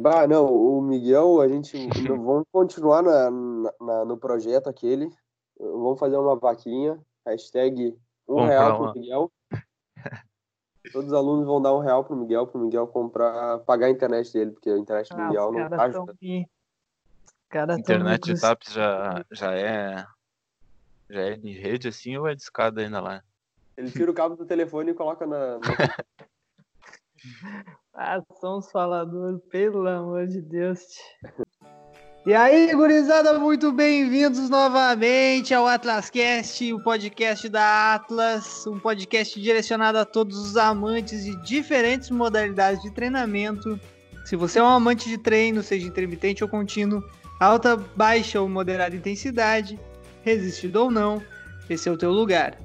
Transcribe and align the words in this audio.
Bah, 0.00 0.26
não, 0.26 0.46
o 0.46 0.80
Miguel, 0.80 1.42
a 1.42 1.48
gente 1.48 1.76
vamos 2.08 2.46
continuar 2.50 3.02
na, 3.02 3.30
na, 3.78 4.04
no 4.06 4.16
projeto 4.16 4.66
aquele. 4.66 5.10
Vamos 5.58 6.00
fazer 6.00 6.16
uma 6.16 6.36
vaquinha. 6.36 6.98
Hashtag 7.26 7.94
um 8.26 8.36
Comprar 8.36 8.48
real 8.48 8.78
pro 8.78 8.94
Miguel. 8.94 9.32
Todos 10.90 11.08
os 11.08 11.12
alunos 11.12 11.44
vão 11.44 11.60
dar 11.60 11.74
um 11.74 11.80
real 11.80 12.02
pro 12.02 12.16
Miguel, 12.16 12.46
pro 12.46 12.58
Miguel 12.58 12.86
comprar, 12.86 13.58
pagar 13.58 13.88
a 13.88 13.90
internet 13.90 14.32
dele, 14.32 14.52
porque 14.52 14.70
a 14.70 14.78
internet 14.78 15.10
do 15.10 15.20
ah, 15.20 15.28
Miguel 15.28 15.52
não 15.52 15.68
tá 15.68 15.82
ajudando. 15.82 16.16
Cara 17.50 17.78
internet 17.78 18.22
de 18.22 18.40
TAPS 18.40 18.72
já, 18.72 19.22
já 19.30 19.54
é 19.54 20.06
já 21.10 21.20
é 21.20 21.36
de 21.36 21.52
rede 21.52 21.88
assim 21.88 22.16
ou 22.16 22.26
é 22.26 22.34
de 22.34 22.40
escada 22.40 22.80
ainda 22.80 23.00
lá? 23.00 23.22
Ele 23.76 23.90
tira 23.90 24.10
o 24.10 24.14
cabo 24.14 24.34
do 24.34 24.46
telefone 24.46 24.92
e 24.92 24.94
coloca 24.94 25.26
na. 25.26 25.58
na... 25.58 25.60
ah, 27.94 28.22
são 28.40 28.58
os 28.58 28.70
faladores, 28.70 29.40
pelo 29.50 29.86
amor 29.88 30.26
de 30.26 30.40
Deus. 30.40 30.80
E 32.26 32.34
aí, 32.34 32.72
gurizada, 32.74 33.38
muito 33.38 33.72
bem-vindos 33.72 34.50
novamente 34.50 35.54
ao 35.54 35.66
Atlascast, 35.66 36.72
o 36.72 36.82
podcast 36.82 37.48
da 37.48 37.94
Atlas, 37.94 38.66
um 38.66 38.78
podcast 38.78 39.40
direcionado 39.40 39.98
a 39.98 40.04
todos 40.04 40.38
os 40.38 40.56
amantes 40.56 41.24
de 41.24 41.34
diferentes 41.42 42.10
modalidades 42.10 42.82
de 42.82 42.90
treinamento. 42.90 43.80
Se 44.24 44.36
você 44.36 44.58
é 44.58 44.62
um 44.62 44.68
amante 44.68 45.08
de 45.08 45.16
treino, 45.16 45.62
seja 45.62 45.86
intermitente 45.86 46.44
ou 46.44 46.50
contínuo, 46.50 47.02
alta, 47.40 47.76
baixa 47.96 48.40
ou 48.40 48.48
moderada 48.48 48.94
intensidade, 48.94 49.80
resistido 50.22 50.76
ou 50.76 50.90
não, 50.90 51.22
esse 51.68 51.88
é 51.88 51.92
o 51.92 51.96
teu 51.96 52.12
lugar. 52.12 52.56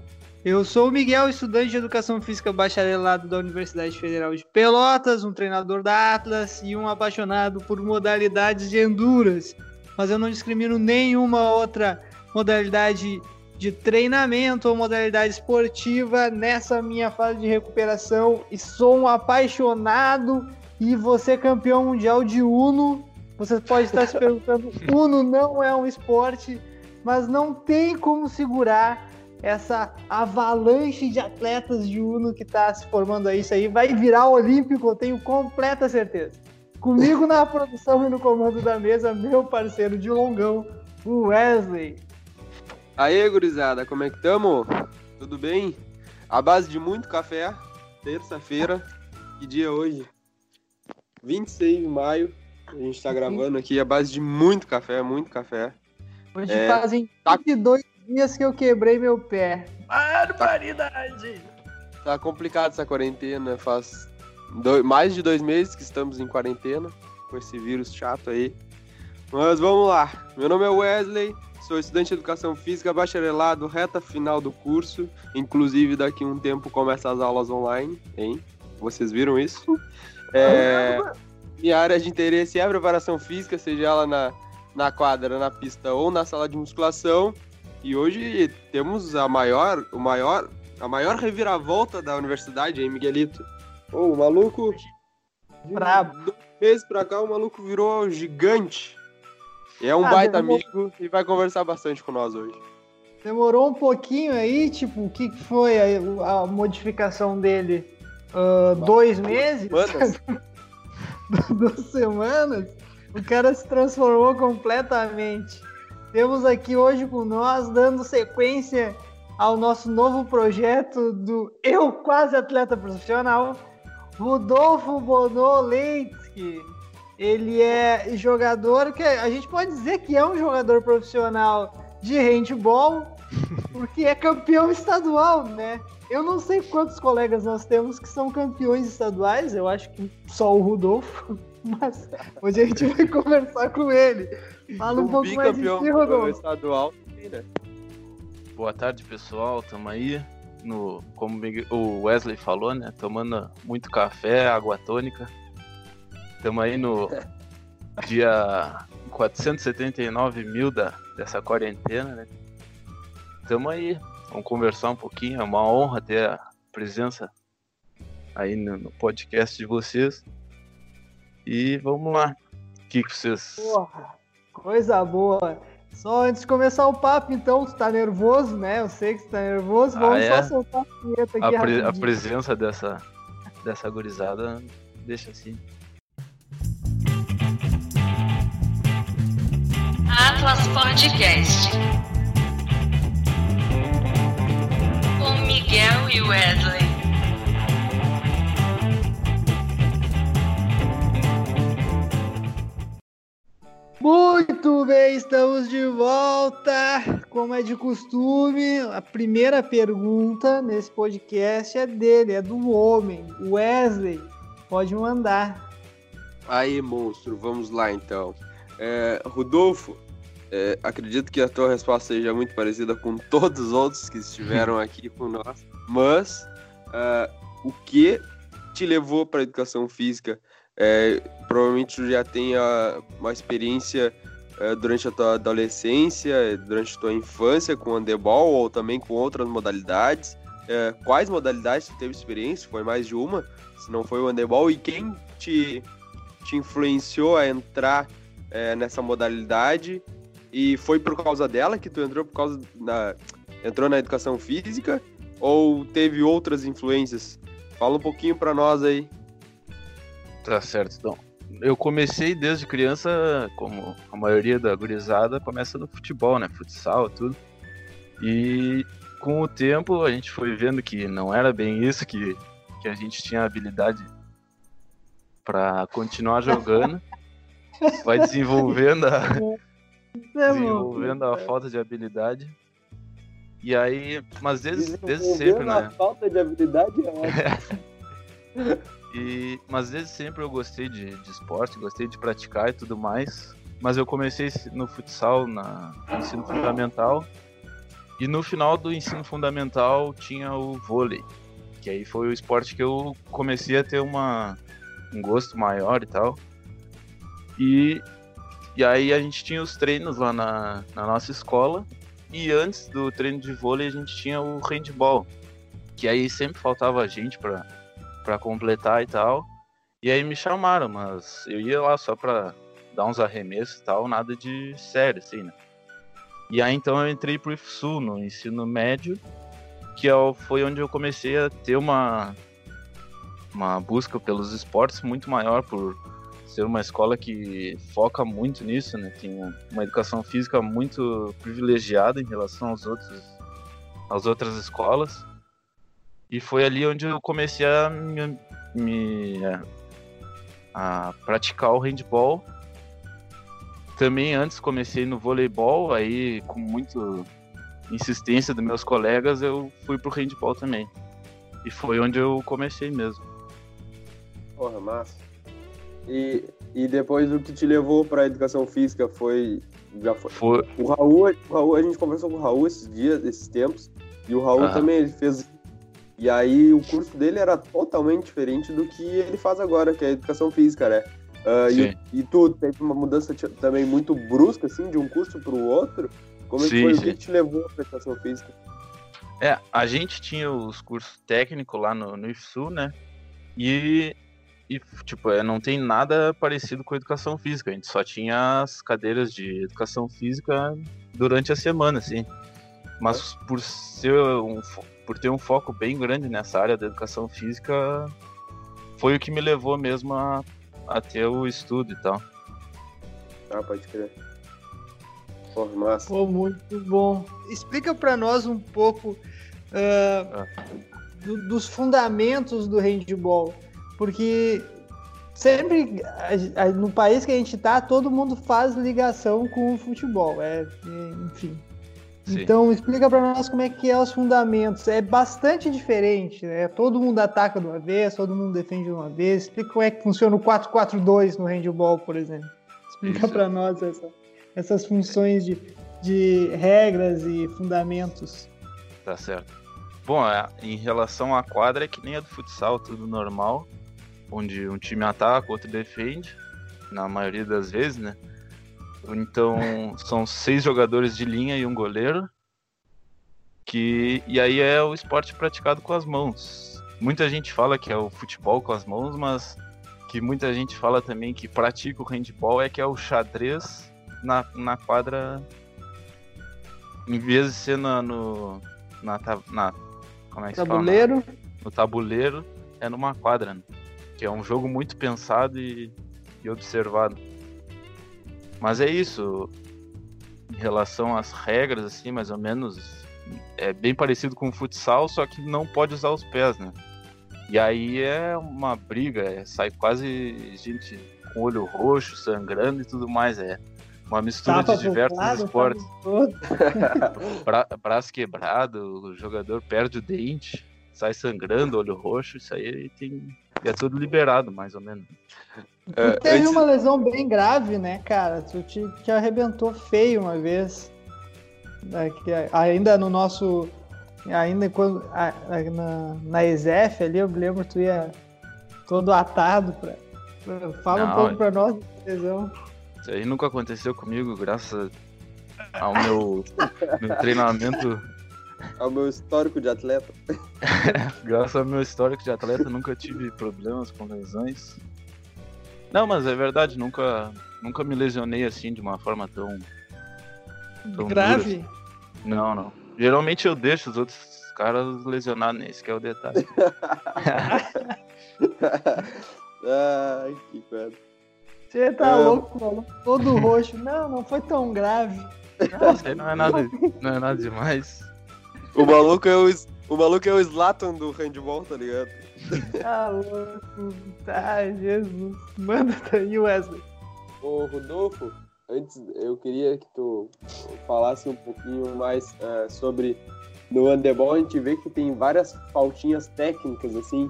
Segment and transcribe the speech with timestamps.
[0.45, 5.33] Eu sou o Miguel, estudante de Educação Física bacharelado da Universidade Federal de Pelotas, um
[5.33, 9.55] treinador da Atlas e um apaixonado por modalidades de endurance.
[9.97, 11.99] Mas eu não discrimino nenhuma outra
[12.35, 13.19] modalidade
[13.57, 20.47] de treinamento ou modalidade esportiva nessa minha fase de recuperação e sou um apaixonado
[20.79, 23.03] e você campeão mundial de Uno.
[23.39, 26.61] Você pode estar se perguntando, Uno não é um esporte,
[27.03, 29.14] mas não tem como segurar
[29.45, 33.41] essa avalanche de atletas de Uno que está se formando aí.
[33.41, 36.41] Isso aí vai virar olímpico, eu tenho completa certeza.
[36.79, 40.65] Comigo na produção e no comando da mesa, meu parceiro de longão,
[41.05, 41.95] o Wesley.
[42.97, 44.65] Aê, gurizada, como é que tamo?
[45.19, 45.75] Tudo bem?
[46.27, 47.53] A base de muito café,
[48.03, 48.83] terça-feira,
[49.37, 50.09] que dia é hoje?
[51.21, 52.33] 26 de maio,
[52.67, 55.71] a gente tá gravando aqui a base de muito café, muito café.
[56.33, 59.65] Hoje é, fazem 22 tá dias que eu quebrei meu pé.
[59.87, 61.41] Barbaridade!
[62.03, 63.57] Tá complicado essa quarentena.
[63.57, 64.07] Faz
[64.61, 66.89] dois, mais de dois meses que estamos em quarentena
[67.29, 68.55] com esse vírus chato aí.
[69.31, 70.11] Mas vamos lá.
[70.37, 71.35] Meu nome é Wesley,
[71.67, 75.09] sou estudante de Educação Física, bacharelado, reta final do curso.
[75.33, 78.41] Inclusive, daqui a um tempo começa as aulas online, hein?
[78.79, 79.79] Vocês viram isso?
[80.33, 80.99] É,
[81.57, 84.33] minha área de interesse é a preparação física, seja ela na,
[84.75, 87.33] na quadra, na pista ou na sala de musculação.
[87.85, 93.45] E hoje temos a maior, o maior, a maior reviravolta da universidade, hein, Miguelito?
[93.93, 94.73] Oh, o maluco.
[95.65, 96.17] Brabo.
[96.17, 98.97] Dois meses pra cá, o maluco virou gigante.
[99.79, 100.63] É um ah, baita demorou...
[100.73, 102.59] amigo e vai conversar bastante com nós hoje.
[103.23, 107.87] Demorou um pouquinho aí, tipo, o que foi a, a modificação dele?
[108.33, 109.69] Uh, dois meses?
[109.69, 110.21] Semanas.
[111.51, 112.67] duas semanas?
[113.13, 115.61] O cara se transformou completamente.
[116.15, 118.95] Temos aqui hoje com nós, dando sequência
[119.37, 123.53] ao nosso novo projeto do Eu Quase Atleta Profissional,
[124.17, 126.61] Rodolfo Bonolensky.
[127.19, 133.05] Ele é jogador que a gente pode dizer que é um jogador profissional de handball,
[133.73, 135.81] porque é campeão estadual, né?
[136.09, 140.55] Eu não sei quantos colegas nós temos que são campeões estaduais, eu acho que só
[140.55, 142.09] o Rodolfo, mas
[142.41, 144.29] hoje a gente vai conversar com ele.
[144.77, 146.29] Fala um, pouco mais de si, Rodolfo.
[146.29, 146.93] estadual.
[148.55, 149.61] Boa tarde, pessoal.
[149.61, 150.23] Tamo aí.
[150.63, 151.39] No, como
[151.69, 152.91] o Wesley falou, né?
[152.97, 155.27] Tomando muito café, água tônica.
[156.41, 157.07] Tamo aí no
[158.07, 162.27] dia 479 mil da, dessa quarentena, né?
[163.47, 163.99] Tamo aí.
[164.29, 165.39] Vamos conversar um pouquinho.
[165.39, 166.39] É uma honra ter a
[166.71, 167.29] presença
[168.33, 170.23] aí no, no podcast de vocês.
[171.45, 172.35] E vamos lá.
[172.79, 174.24] O que, que vocês Porra.
[174.55, 175.59] Coisa boa.
[175.91, 178.79] Só antes de começar o papo, então, tu tá nervoso, né?
[178.79, 179.99] Eu sei que tu tá nervoso.
[179.99, 180.43] Vamos ah, é?
[180.43, 181.55] só soltar a vinheta aqui.
[181.55, 182.97] A, pre a presença dessa,
[183.63, 184.61] dessa gurizada
[185.05, 185.57] deixa assim.
[190.09, 191.71] Atlas Podcast.
[195.19, 196.84] Com Miguel e Wesley.
[204.05, 206.71] Muito bem, estamos de volta.
[207.27, 214.21] Como é de costume, a primeira pergunta nesse podcast é dele, é do homem, Wesley.
[214.69, 215.71] Pode mandar.
[216.47, 218.35] Aí, monstro, vamos lá então.
[218.77, 219.97] É, Rodolfo,
[220.51, 224.77] é, acredito que a tua resposta seja muito parecida com todos os outros que estiveram
[224.77, 226.47] aqui com nós, mas
[226.89, 228.21] uh, o que
[228.75, 230.39] te levou para a educação física?
[230.77, 234.13] É, provavelmente tu já tenha uma experiência
[234.59, 239.47] é, durante a tua adolescência, durante a tua infância com handebol ou também com outras
[239.47, 240.37] modalidades.
[240.67, 242.69] É, quais modalidades tu teve experiência?
[242.69, 243.45] Foi mais de uma?
[243.77, 244.71] Se não foi o handebol?
[244.71, 245.83] E quem te,
[246.45, 248.07] te influenciou a entrar
[248.49, 250.01] é, nessa modalidade?
[250.51, 253.15] E foi por causa dela que tu entrou por causa da
[253.63, 255.01] entrou na educação física
[255.39, 257.37] ou teve outras influências?
[257.77, 259.07] Fala um pouquinho para nós aí.
[260.43, 261.17] Tá certo, então.
[261.61, 266.49] Eu comecei desde criança, como a maioria da gurizada, começa no futebol, né?
[266.49, 267.35] Futsal, tudo.
[268.21, 268.85] E
[269.19, 272.35] com o tempo a gente foi vendo que não era bem isso, que,
[272.81, 274.03] que a gente tinha habilidade
[275.43, 277.01] para continuar jogando.
[278.05, 279.21] Vai desenvolvendo a,
[280.33, 282.49] desenvolvendo a falta de habilidade.
[283.61, 285.89] E aí, mas desde, desde sempre, a né?
[285.89, 288.81] falta de habilidade é ótimo.
[289.15, 293.55] E, mas desde sempre eu gostei de, de esporte, gostei de praticar e tudo mais.
[293.79, 297.25] Mas eu comecei no futsal, na, no ensino fundamental.
[298.19, 301.23] E no final do ensino fundamental tinha o vôlei.
[301.81, 304.57] Que aí foi o esporte que eu comecei a ter uma,
[305.13, 306.37] um gosto maior e tal.
[307.57, 308.01] E,
[308.75, 311.85] e aí a gente tinha os treinos lá na, na nossa escola.
[312.33, 315.25] E antes do treino de vôlei a gente tinha o handball.
[315.95, 317.65] Que aí sempre faltava gente pra,
[318.25, 319.45] pra completar e tal.
[320.01, 322.53] E aí me chamaram, mas eu ia lá só pra
[322.95, 325.53] dar uns arremessos e tal, nada de sério, assim, né?
[326.49, 329.19] E aí então eu entrei pro IFSU no ensino médio,
[329.97, 330.13] que é
[330.47, 332.35] foi onde eu comecei a ter uma,
[333.53, 335.97] uma busca pelos esportes muito maior, por
[336.45, 339.09] ser uma escola que foca muito nisso, né?
[339.09, 339.41] Tem
[339.71, 343.21] uma educação física muito privilegiada em relação aos outros,
[344.09, 345.25] às outras escolas.
[346.35, 348.37] E foi ali onde eu comecei a me,
[348.75, 349.39] me-
[350.73, 352.43] a praticar o handball.
[353.97, 357.25] Também antes comecei no voleibol, aí com muito
[357.89, 360.85] insistência dos meus colegas eu fui pro handball também.
[361.65, 363.23] E foi onde eu comecei mesmo.
[364.57, 365.15] Porra, massa.
[366.09, 366.43] E,
[366.73, 369.61] e depois o que te levou pra educação física foi.
[370.03, 370.31] Já foi.
[370.31, 373.89] Foi, O Raul, o Raul, a gente conversou com o Raul esses dias, esses tempos,
[374.27, 374.73] e o Raul Aham.
[374.73, 375.49] também ele fez.
[376.17, 380.09] E aí o curso dele era totalmente diferente do que ele faz agora, que é
[380.09, 381.03] a educação física, né?
[381.69, 381.93] Sim.
[382.11, 386.09] e, e tu teve uma mudança também muito brusca, assim, de um curso pro outro?
[386.47, 386.91] Como é que Sim, foi?
[386.93, 387.03] O sim.
[387.03, 388.53] que te levou pra educação física?
[389.41, 392.91] É, a gente tinha os cursos técnicos lá no, no IFSU, né?
[393.57, 394.15] E,
[394.69, 397.69] e, tipo, é, não tem nada parecido com educação física.
[397.69, 400.73] A gente só tinha as cadeiras de educação física
[401.13, 402.25] durante a semana, assim.
[403.01, 404.61] Mas por ser um,
[405.05, 408.05] por ter um foco bem grande nessa área da educação física,
[408.97, 410.43] foi o que me levou mesmo a,
[410.87, 412.21] a ter o estudo e tal.
[413.51, 414.11] Ah, pode crer.
[415.53, 416.07] Porra, massa.
[416.07, 417.25] Pô, muito bom.
[417.49, 419.17] Explica pra nós um pouco
[419.71, 420.45] ah,
[421.23, 423.53] do- dos fundamentos do handball,
[423.97, 424.61] porque
[425.33, 426.01] sempre
[426.75, 431.09] no país que a gente tá, todo mundo faz ligação com o futebol, é, é,
[431.25, 431.57] enfim.
[432.25, 432.41] Sim.
[432.41, 434.87] Então explica pra nós como é que é os fundamentos.
[434.87, 436.67] É bastante diferente, né?
[436.67, 439.43] Todo mundo ataca de uma vez, todo mundo defende de uma vez.
[439.43, 442.49] Explica como é que funciona o 4-4-2 no handball, por exemplo.
[442.89, 444.09] Explica pra nós essa-
[444.55, 445.55] essas funções de,
[446.01, 448.49] de regras e fundamentos.
[449.03, 449.53] Tá certo.
[450.05, 453.67] Bom, é, em relação à quadra é que nem a do futsal, tudo normal.
[454.31, 456.35] Onde um time ataca, outro defende.
[456.91, 458.15] Na maioria das vezes, né?
[459.09, 462.29] Então são seis jogadores de linha e um goleiro.
[463.65, 466.81] Que, e aí é o esporte praticado com as mãos.
[467.01, 469.57] Muita gente fala que é o futebol com as mãos, mas
[470.09, 473.91] que muita gente fala também que pratica o handball é que é o xadrez
[474.23, 475.41] na, na quadra.
[477.07, 478.61] Em vez de ser na, no,
[479.01, 479.19] na,
[479.51, 479.73] na
[480.29, 480.79] como é que se fala?
[480.79, 481.23] Tabuleiro.
[481.63, 482.45] no tabuleiro
[482.79, 483.61] é numa quadra, né?
[484.17, 485.91] que é um jogo muito pensado e,
[486.43, 487.15] e observado.
[488.65, 489.47] Mas é isso.
[490.51, 493.05] Em relação às regras, assim, mais ou menos,
[493.57, 496.73] é bem parecido com o futsal, só que não pode usar os pés, né?
[497.47, 500.97] E aí é uma briga, é- sai quase gente
[501.31, 503.37] com olho roxo, sangrando e tudo mais.
[503.37, 503.59] É
[504.07, 505.85] uma mistura Tapa de diversos lado, esportes.
[507.45, 513.27] Bra braço quebrado, o jogador perde o dente, sai sangrando, olho roxo, isso aí tem.
[513.65, 515.03] E é tudo liberado, mais ou menos.
[515.95, 518.41] É, Tu teve antes- uma lesão bem grave, né, cara?
[518.43, 520.91] Tu te, te arrebentou feio uma vez.
[521.91, 523.67] É, que ainda no nosso.
[524.27, 525.03] Ainda quando.
[525.13, 528.11] a- a- Na, na ESEF ali, eu me lembro que tu ia
[528.87, 529.73] todo atado.
[529.73, 529.93] Pra,
[530.45, 532.51] pra- fala um Não, pouco é- pra nós lesão.
[533.01, 534.91] Isso aí nunca aconteceu comigo, graças
[535.73, 536.43] ao meu,
[537.01, 537.99] meu treinamento,
[538.79, 540.13] Ao meu histórico de atleta.
[541.23, 544.77] graças ao meu histórico de atleta, nunca tive problemas com lesões.
[545.91, 547.31] Não, mas é verdade, nunca,
[547.61, 549.57] nunca me lesionei assim de uma forma tão.
[550.95, 551.57] Tão Grave?
[551.57, 551.69] dura.
[552.25, 552.71] Não, não.
[552.97, 554.17] Geralmente eu deixo os outros
[554.55, 556.47] caras lesionados nesse, que é o detalhe.
[559.67, 560.95] Ai, que merda.
[561.69, 562.15] Você tá É.
[562.15, 562.91] louco, maluco?
[563.03, 563.77] Todo roxo.
[563.77, 565.19] Não, não foi tão grave.
[565.59, 566.69] Isso aí não é nada,
[567.01, 568.03] não é nada demais.
[568.75, 569.49] O maluco é o,
[569.89, 572.09] o maluco é o Slatan do handball, tá ligado?
[572.81, 573.95] Tá louco.
[574.25, 575.35] Tá, Jesus.
[575.57, 576.81] Manda daí, Wesley.
[577.41, 578.31] Ô, Rodolfo,
[578.69, 580.29] antes eu queria que tu
[580.85, 583.17] falasse um pouquinho mais eh, sobre.
[583.71, 587.29] No handebol a gente vê que tem várias faltinhas técnicas, assim.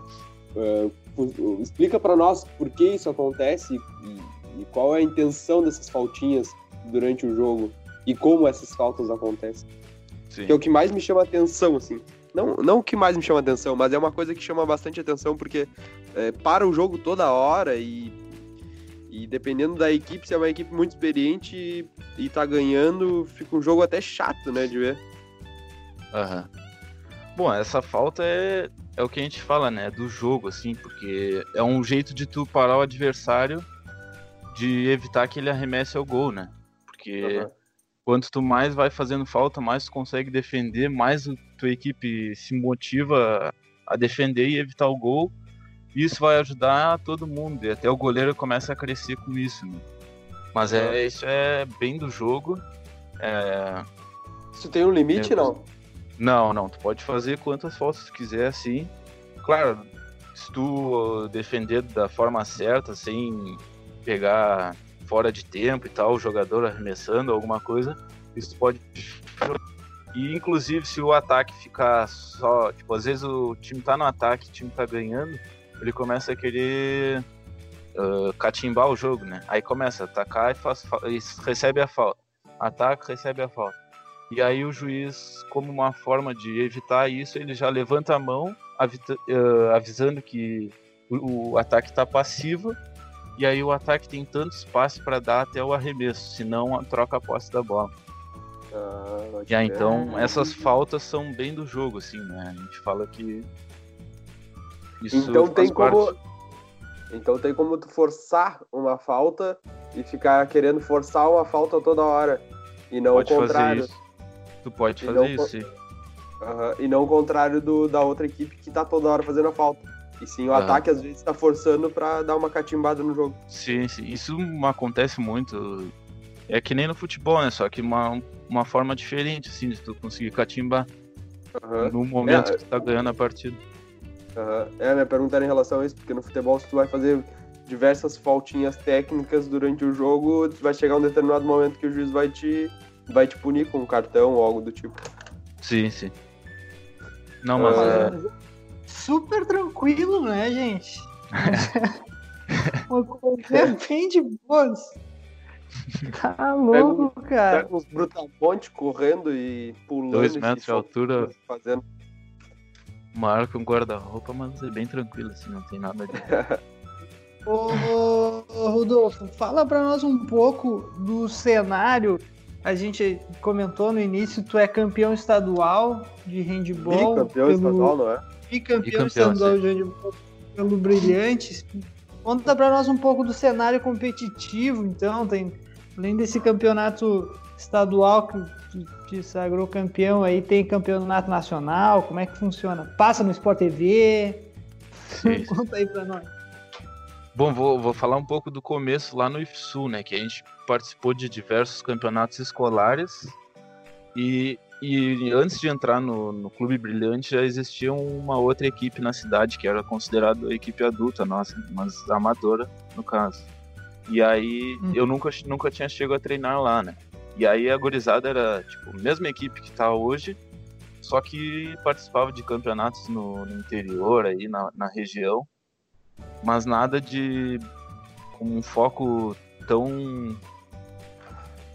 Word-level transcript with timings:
Pu- 1.16 1.60
explica 1.62 2.00
pra 2.00 2.16
nós 2.16 2.44
por 2.58 2.70
que 2.70 2.96
isso 2.96 3.10
acontece 3.10 3.76
e, 4.04 4.62
e 4.62 4.66
qual 4.72 4.96
é 4.96 5.00
a 5.00 5.02
intenção 5.04 5.62
dessas 5.62 5.90
faltinhas 5.90 6.50
durante 6.86 7.26
o 7.26 7.36
jogo 7.36 7.72
e 8.06 8.16
como 8.16 8.48
essas 8.48 8.74
faltas 8.76 9.10
acontecem. 9.10 9.68
Sim. 10.36 10.46
Que 10.48 10.52
é 10.52 10.56
o 10.56 10.60
que 10.60 10.70
mais 10.70 10.92
me 10.92 11.00
chama 11.00 11.24
atenção, 11.24 11.78
assim. 11.78 12.02
Não, 12.34 12.58
não 12.58 12.80
o 12.80 12.84
que 12.84 12.98
mais 12.98 13.16
me 13.16 13.24
chama 13.24 13.40
atenção, 13.40 13.74
mas 13.74 13.94
é 13.94 13.98
uma 13.98 14.12
coisa 14.12 14.36
que 14.36 14.44
chama 14.44 14.66
bastante 14.66 15.00
atenção, 15.00 15.38
porque 15.38 15.66
é, 16.14 16.34
para 16.34 16.68
o 16.68 16.74
jogo 16.74 16.98
toda 16.98 17.32
hora 17.32 17.78
e, 17.78 18.12
e 19.10 19.26
dependendo 19.26 19.76
da 19.76 19.90
equipe, 19.90 20.28
se 20.28 20.34
é 20.34 20.38
uma 20.38 20.50
equipe 20.50 20.74
muito 20.76 20.92
experiente 20.92 21.56
e, 21.56 21.88
e 22.18 22.28
tá 22.28 22.46
ganhando, 22.46 23.26
fica 23.34 23.56
um 23.56 23.62
jogo 23.62 23.82
até 23.82 24.02
chato, 24.02 24.52
né, 24.52 24.68
de 24.68 24.78
ver. 24.78 24.98
Aham. 26.14 26.50
Bom, 27.38 27.54
essa 27.54 27.82
falta 27.82 28.22
é, 28.26 28.70
é 28.98 29.04
o 29.04 29.08
que 29.08 29.22
a 29.22 29.24
gente 29.24 29.42
fala, 29.42 29.72
né? 29.72 29.90
Do 29.90 30.10
jogo, 30.10 30.50
assim, 30.50 30.76
porque 30.76 31.46
é 31.54 31.64
um 31.64 31.82
jeito 31.82 32.14
de 32.14 32.26
tu 32.26 32.46
parar 32.46 32.78
o 32.78 32.82
adversário 32.82 33.64
de 34.58 34.90
evitar 34.90 35.28
que 35.30 35.40
ele 35.40 35.50
arremesse 35.50 35.96
ao 35.96 36.04
gol, 36.04 36.34
né? 36.34 36.50
Porque 36.86 37.40
Aham. 37.40 37.52
Quanto 38.06 38.32
tu 38.32 38.42
mais 38.42 38.76
vai 38.76 38.92
fazendo 38.92 39.26
falta, 39.26 39.60
mais 39.60 39.86
tu 39.86 39.92
consegue 39.92 40.30
defender, 40.30 40.88
mais 40.90 41.28
a 41.28 41.34
tua 41.58 41.70
equipe 41.70 42.36
se 42.36 42.56
motiva 42.56 43.52
a 43.88 43.96
defender 43.98 44.48
e 44.48 44.60
evitar 44.60 44.88
o 44.88 44.96
gol. 44.96 45.32
Isso 45.96 46.20
vai 46.20 46.38
ajudar 46.40 47.00
todo 47.00 47.26
mundo, 47.26 47.66
e 47.66 47.72
até 47.72 47.90
o 47.90 47.98
goleiro 47.98 48.36
começa 48.36 48.74
a 48.74 48.76
crescer 48.76 49.16
com 49.18 49.32
isso, 49.32 49.66
né? 49.66 49.80
Mas 50.54 50.72
é, 50.72 51.06
isso 51.06 51.26
é 51.26 51.66
bem 51.80 51.98
do 51.98 52.10
jogo. 52.10 52.62
É, 53.20 53.84
Isso 54.54 54.70
tem 54.70 54.86
um 54.86 54.92
limite, 54.92 55.36
Meu 55.36 55.44
não? 55.44 55.64
não, 56.18 56.54
não. 56.54 56.70
Tu 56.70 56.80
pode 56.80 57.04
fazer 57.04 57.38
quantas 57.40 57.78
faltas 57.78 58.06
tu 58.06 58.14
quiser, 58.14 58.48
assim. 58.48 58.88
Claro, 59.44 59.86
se 60.34 60.50
tu 60.52 61.28
defender 61.30 61.82
da 61.82 62.08
forma 62.08 62.46
certa, 62.46 62.96
sem 62.96 63.58
pegar 64.06 64.76
fora 65.06 65.32
de 65.32 65.46
tempo 65.46 65.88
e 65.88 65.90
tal, 65.90 66.14
o 66.14 66.20
jogador 66.20 66.66
arremessando 66.66 67.32
alguma 67.32 67.60
coisa, 67.60 67.96
isso 68.36 68.56
pode. 68.58 68.80
E 70.16 70.34
inclusive 70.34 70.86
se 70.86 71.02
o 71.02 71.12
ataque 71.12 71.54
ficar 71.62 72.08
só. 72.08 72.72
Tipo, 72.72 72.94
às 72.94 73.06
vezes 73.06 73.24
o 73.24 73.56
time 73.56 73.82
tá 73.82 73.98
no 73.98 74.06
ataque, 74.06 74.48
o 74.48 74.52
time 74.52 74.70
tá 74.70 74.86
ganhando, 74.86 75.38
ele 75.82 75.92
começa 75.92 76.32
a 76.32 76.36
querer 76.36 77.24
uh, 77.98 78.34
catimbar 78.34 78.88
o 78.88 78.96
jogo, 78.96 79.26
né? 79.26 79.42
Aí 79.48 79.62
começa 79.62 80.04
a 80.04 80.06
atacar 80.06 80.52
e, 80.52 80.56
faz, 80.56 80.86
fa- 80.86 81.02
e 81.06 81.20
recebe 81.44 81.82
a 81.82 81.88
falta. 81.88 82.20
Ataca, 82.60 83.08
recebe 83.12 83.42
a 83.42 83.50
falta. 83.50 83.76
E 84.32 84.42
aí 84.42 84.64
o 84.66 84.72
juiz, 84.72 85.44
como 85.50 85.72
uma 85.72 85.92
forma 85.94 86.34
de 86.34 86.62
evitar 86.62 87.10
isso, 87.10 87.38
ele 87.38 87.54
já 87.54 87.70
levanta 87.70 88.16
a 88.16 88.20
mão, 88.20 88.56
avita- 88.80 89.16
eh, 89.30 89.76
avisando 89.76 90.22
que 90.22 90.72
o, 91.10 91.52
o 91.52 91.58
ataque 91.58 91.90
está 91.90 92.06
passivo, 92.06 92.76
e 93.38 93.46
aí 93.46 93.64
o 93.64 93.72
ataque 93.72 94.08
tem 94.08 94.24
tanto 94.26 94.54
espaço 94.56 95.04
para 95.04 95.20
dar 95.20 95.42
até 95.42 95.64
o 95.64 95.74
arremesso, 95.74 96.36
senão 96.36 96.84
troca 96.86 97.18
a 97.18 97.22
posse 97.22 97.52
da 97.52 97.62
bola. 97.62 97.90
Ah, 98.74 99.44
E 99.48 99.56
aí, 99.56 99.70
crer. 99.70 99.76
então 99.78 100.18
essas 100.20 100.54
faltas 100.54 101.04
são 101.04 101.34
bem 101.34 101.54
do 101.54 101.66
jogo, 101.66 101.98
assim, 102.00 102.20
né? 102.20 102.54
A 102.58 102.62
gente 102.62 102.80
fala 102.80 103.08
que 103.08 103.42
isso 105.02 105.30
Então 105.30 105.48
tem 105.48 105.74
parte. 105.74 105.96
como. 105.96 106.16
Então 107.12 107.38
tem 107.40 107.54
como 107.54 107.78
tu 107.78 107.88
forçar 107.88 108.62
uma 108.72 108.98
falta 108.98 109.58
e 109.96 110.04
ficar 110.04 110.46
querendo 110.48 110.82
forçar 110.82 111.30
uma 111.30 111.46
falta 111.46 111.80
toda 111.80 112.02
hora. 112.04 112.42
E 112.92 113.00
não 113.00 113.14
pode 113.14 113.32
o 113.34 113.36
fazer 113.36 113.48
contrário. 113.48 113.84
isso. 113.84 113.96
Tu 114.64 114.72
pode 114.72 115.04
E 115.04 115.08
fazer 115.08 115.20
não 115.20 115.26
isso, 115.26 115.48
sim. 115.48 115.64
Aham, 116.42 116.76
E 116.80 116.88
não 116.88 117.04
o 117.04 117.08
contrário 117.08 117.62
do, 117.62 117.88
da 117.88 118.02
outra 118.02 118.26
equipe 118.26 118.56
que 118.58 118.72
tá 118.72 118.84
toda 118.84 119.08
hora 119.08 119.24
fazendo 119.24 119.48
a 119.48 119.54
falta. 119.54 119.95
E 120.22 120.26
sim, 120.28 120.48
o 120.48 120.54
Aham. 120.54 120.64
ataque 120.64 120.90
às 120.90 121.02
vezes 121.02 121.22
tá 121.22 121.34
forçando 121.34 121.90
pra 121.90 122.24
dar 122.24 122.36
uma 122.36 122.50
catimbada 122.50 123.04
no 123.04 123.14
jogo. 123.14 123.36
Sim, 123.48 123.88
sim. 123.88 124.06
Isso 124.06 124.38
acontece 124.64 125.20
muito. 125.20 125.92
É 126.48 126.62
que 126.62 126.74
nem 126.76 126.88
no 126.88 126.96
futebol, 126.96 127.42
né? 127.42 127.50
Só 127.50 127.68
que 127.68 127.82
uma, 127.82 128.22
uma 128.50 128.64
forma 128.66 128.96
diferente, 128.96 129.50
assim, 129.50 129.70
de 129.70 129.82
tu 129.82 129.94
conseguir 129.96 130.32
catimbar 130.32 130.86
Aham, 131.64 131.90
no 131.90 132.06
momento 132.06 132.50
É, 132.52 132.54
que 132.54 132.64
tu 132.64 132.66
tá 132.70 132.80
ganhando 132.80 133.10
a 133.10 133.14
partida. 133.14 133.58
aham. 134.38 134.68
É, 134.80 134.94
minha 134.94 135.06
pergunta 135.06 135.36
era 135.36 135.46
em 135.46 135.48
relação 135.48 135.82
a 135.82 135.86
isso, 135.86 135.96
porque 135.96 136.14
no 136.14 136.22
futebol, 136.22 136.60
se 136.60 136.68
tu 136.68 136.76
vai 136.76 136.88
fazer 136.88 137.24
diversas 137.68 138.16
faltinhas 138.16 138.76
técnicas 138.78 139.48
durante 139.48 139.84
o 139.84 139.92
jogo, 139.92 140.48
tu 140.50 140.62
vai 140.62 140.74
chegar 140.74 140.98
um 140.98 141.02
determinado 141.02 141.44
momento 141.44 141.80
que 141.80 141.88
o 141.88 141.92
juiz 141.92 142.12
vai 142.12 142.30
te, 142.30 142.70
vai 143.10 143.26
te 143.28 143.36
punir 143.38 143.66
com 143.68 143.80
um 143.80 143.86
cartão 143.86 144.34
ou 144.34 144.44
algo 144.44 144.62
do 144.62 144.72
tipo. 144.72 144.96
Sim, 145.62 145.90
sim. 145.90 146.12
Não, 147.44 147.60
mas 147.60 147.78
Ah. 147.78 148.12
é. 148.14 148.45
Super 148.86 149.46
tranquilo, 149.46 150.22
né, 150.22 150.52
gente? 150.52 151.00
Uma 152.90 153.04
coisa 153.04 153.78
bem 153.88 154.08
de 154.10 154.22
boas. 154.48 154.80
Tá 156.22 156.54
louco, 156.54 157.22
cara. 157.22 157.64
Pega 157.64 157.76
uns 157.76 157.86
brutamonte 157.86 158.72
correndo 158.72 159.34
e 159.34 159.74
pulando. 159.88 160.12
Dois 160.12 160.36
metros 160.36 160.66
de 160.66 160.72
altura, 160.72 161.30
Fazendo. 161.48 161.84
maior 163.16 163.48
que 163.48 163.58
um 163.58 163.64
guarda-roupa, 163.64 164.34
mas 164.34 164.62
é 164.64 164.70
bem 164.70 164.86
tranquilo, 164.86 165.32
assim, 165.32 165.50
não 165.50 165.62
tem 165.64 165.80
nada 165.80 166.08
de. 166.08 166.14
Ô, 167.46 167.70
ô, 167.72 168.44
ô, 168.50 168.70
Rodolfo, 168.72 169.28
fala 169.28 169.64
pra 169.66 169.84
nós 169.84 170.04
um 170.04 170.26
pouco 170.26 170.92
do 170.98 171.30
cenário. 171.30 172.20
A 172.64 172.74
gente 172.74 173.22
comentou 173.40 173.94
no 173.94 174.00
início, 174.00 174.42
tu 174.42 174.58
é 174.58 174.68
campeão 174.68 175.14
estadual 175.14 176.04
de 176.26 176.42
handball. 176.42 177.14
Bicampeão 177.14 177.52
estadual, 177.52 177.98
não 177.98 178.12
é? 178.12 178.20
Bicampeão 178.50 179.08
estadual 179.08 179.58
de 179.58 179.86
pelo 180.56 180.78
Brilhantes. 180.78 181.66
Conta 182.24 182.56
pra 182.56 182.70
nós 182.70 182.88
um 182.88 182.98
pouco 182.98 183.24
do 183.24 183.34
cenário 183.34 183.80
competitivo, 183.80 184.86
então, 184.86 185.28
tem 185.28 185.52
além 185.98 186.16
desse 186.16 186.40
campeonato 186.40 187.32
estadual 187.58 188.28
que 188.28 188.38
que 188.76 188.86
te 189.08 189.24
sagrou 189.24 189.68
campeão 189.68 190.24
aí, 190.24 190.42
tem 190.42 190.66
campeonato 190.66 191.30
nacional, 191.30 192.04
como 192.04 192.20
é 192.20 192.26
que 192.26 192.38
funciona? 192.38 192.86
Passa 192.98 193.24
no 193.24 193.32
Sport 193.32 193.60
TV? 193.60 194.42
Sim. 195.08 195.46
Conta 195.46 195.78
aí 195.78 195.86
pra 195.86 196.04
nós. 196.04 196.24
Bom, 197.34 197.54
vou, 197.54 197.80
vou 197.80 197.94
falar 197.94 198.18
um 198.18 198.26
pouco 198.26 198.50
do 198.50 198.62
começo 198.62 199.18
lá 199.18 199.30
no 199.30 199.42
IFSU, 199.42 199.88
né? 199.90 200.04
Que 200.04 200.16
a 200.16 200.20
gente 200.20 200.44
participou 200.66 201.14
de 201.14 201.28
diversos 201.30 201.82
campeonatos 201.82 202.40
escolares. 202.40 203.28
E, 204.16 204.58
e 204.82 205.32
antes 205.32 205.60
de 205.60 205.68
entrar 205.68 206.00
no, 206.00 206.32
no 206.32 206.50
Clube 206.50 206.78
Brilhante 206.78 207.32
já 207.32 207.42
existia 207.42 207.94
uma 207.94 208.38
outra 208.38 208.68
equipe 208.68 209.02
na 209.02 209.14
cidade, 209.14 209.58
que 209.58 209.68
era 209.68 209.84
considerada 209.84 210.48
a 210.48 210.54
equipe 210.54 210.84
adulta 210.84 211.26
nossa, 211.26 211.56
mas 211.72 211.94
amadora, 212.10 212.70
no 212.96 213.04
caso. 213.04 213.44
E 214.10 214.22
aí 214.22 214.78
Hum. 214.84 214.92
eu 214.94 215.06
nunca, 215.06 215.30
nunca 215.46 215.72
tinha 215.72 215.90
chegado 215.90 216.18
a 216.18 216.20
treinar 216.20 216.62
lá, 216.62 216.84
né? 216.84 216.96
E 217.38 217.46
aí 217.46 217.70
a 217.70 217.78
gurizada 217.78 218.30
era, 218.30 218.64
tipo, 218.64 218.92
a 218.92 219.02
mesma 219.02 219.28
equipe 219.28 219.62
que 219.62 219.72
tá 219.72 219.94
hoje, 219.94 220.38
só 221.02 221.20
que 221.22 221.76
participava 221.84 222.32
de 222.32 222.44
campeonatos 222.44 223.08
no, 223.10 223.46
no 223.46 223.60
interior, 223.60 224.26
aí 224.26 224.48
na, 224.48 224.70
na 224.76 224.88
região 224.88 225.46
mas 226.44 226.66
nada 226.66 227.02
de 227.02 227.60
com 228.38 228.46
um 228.46 228.62
foco 228.62 229.36
tão 229.68 230.38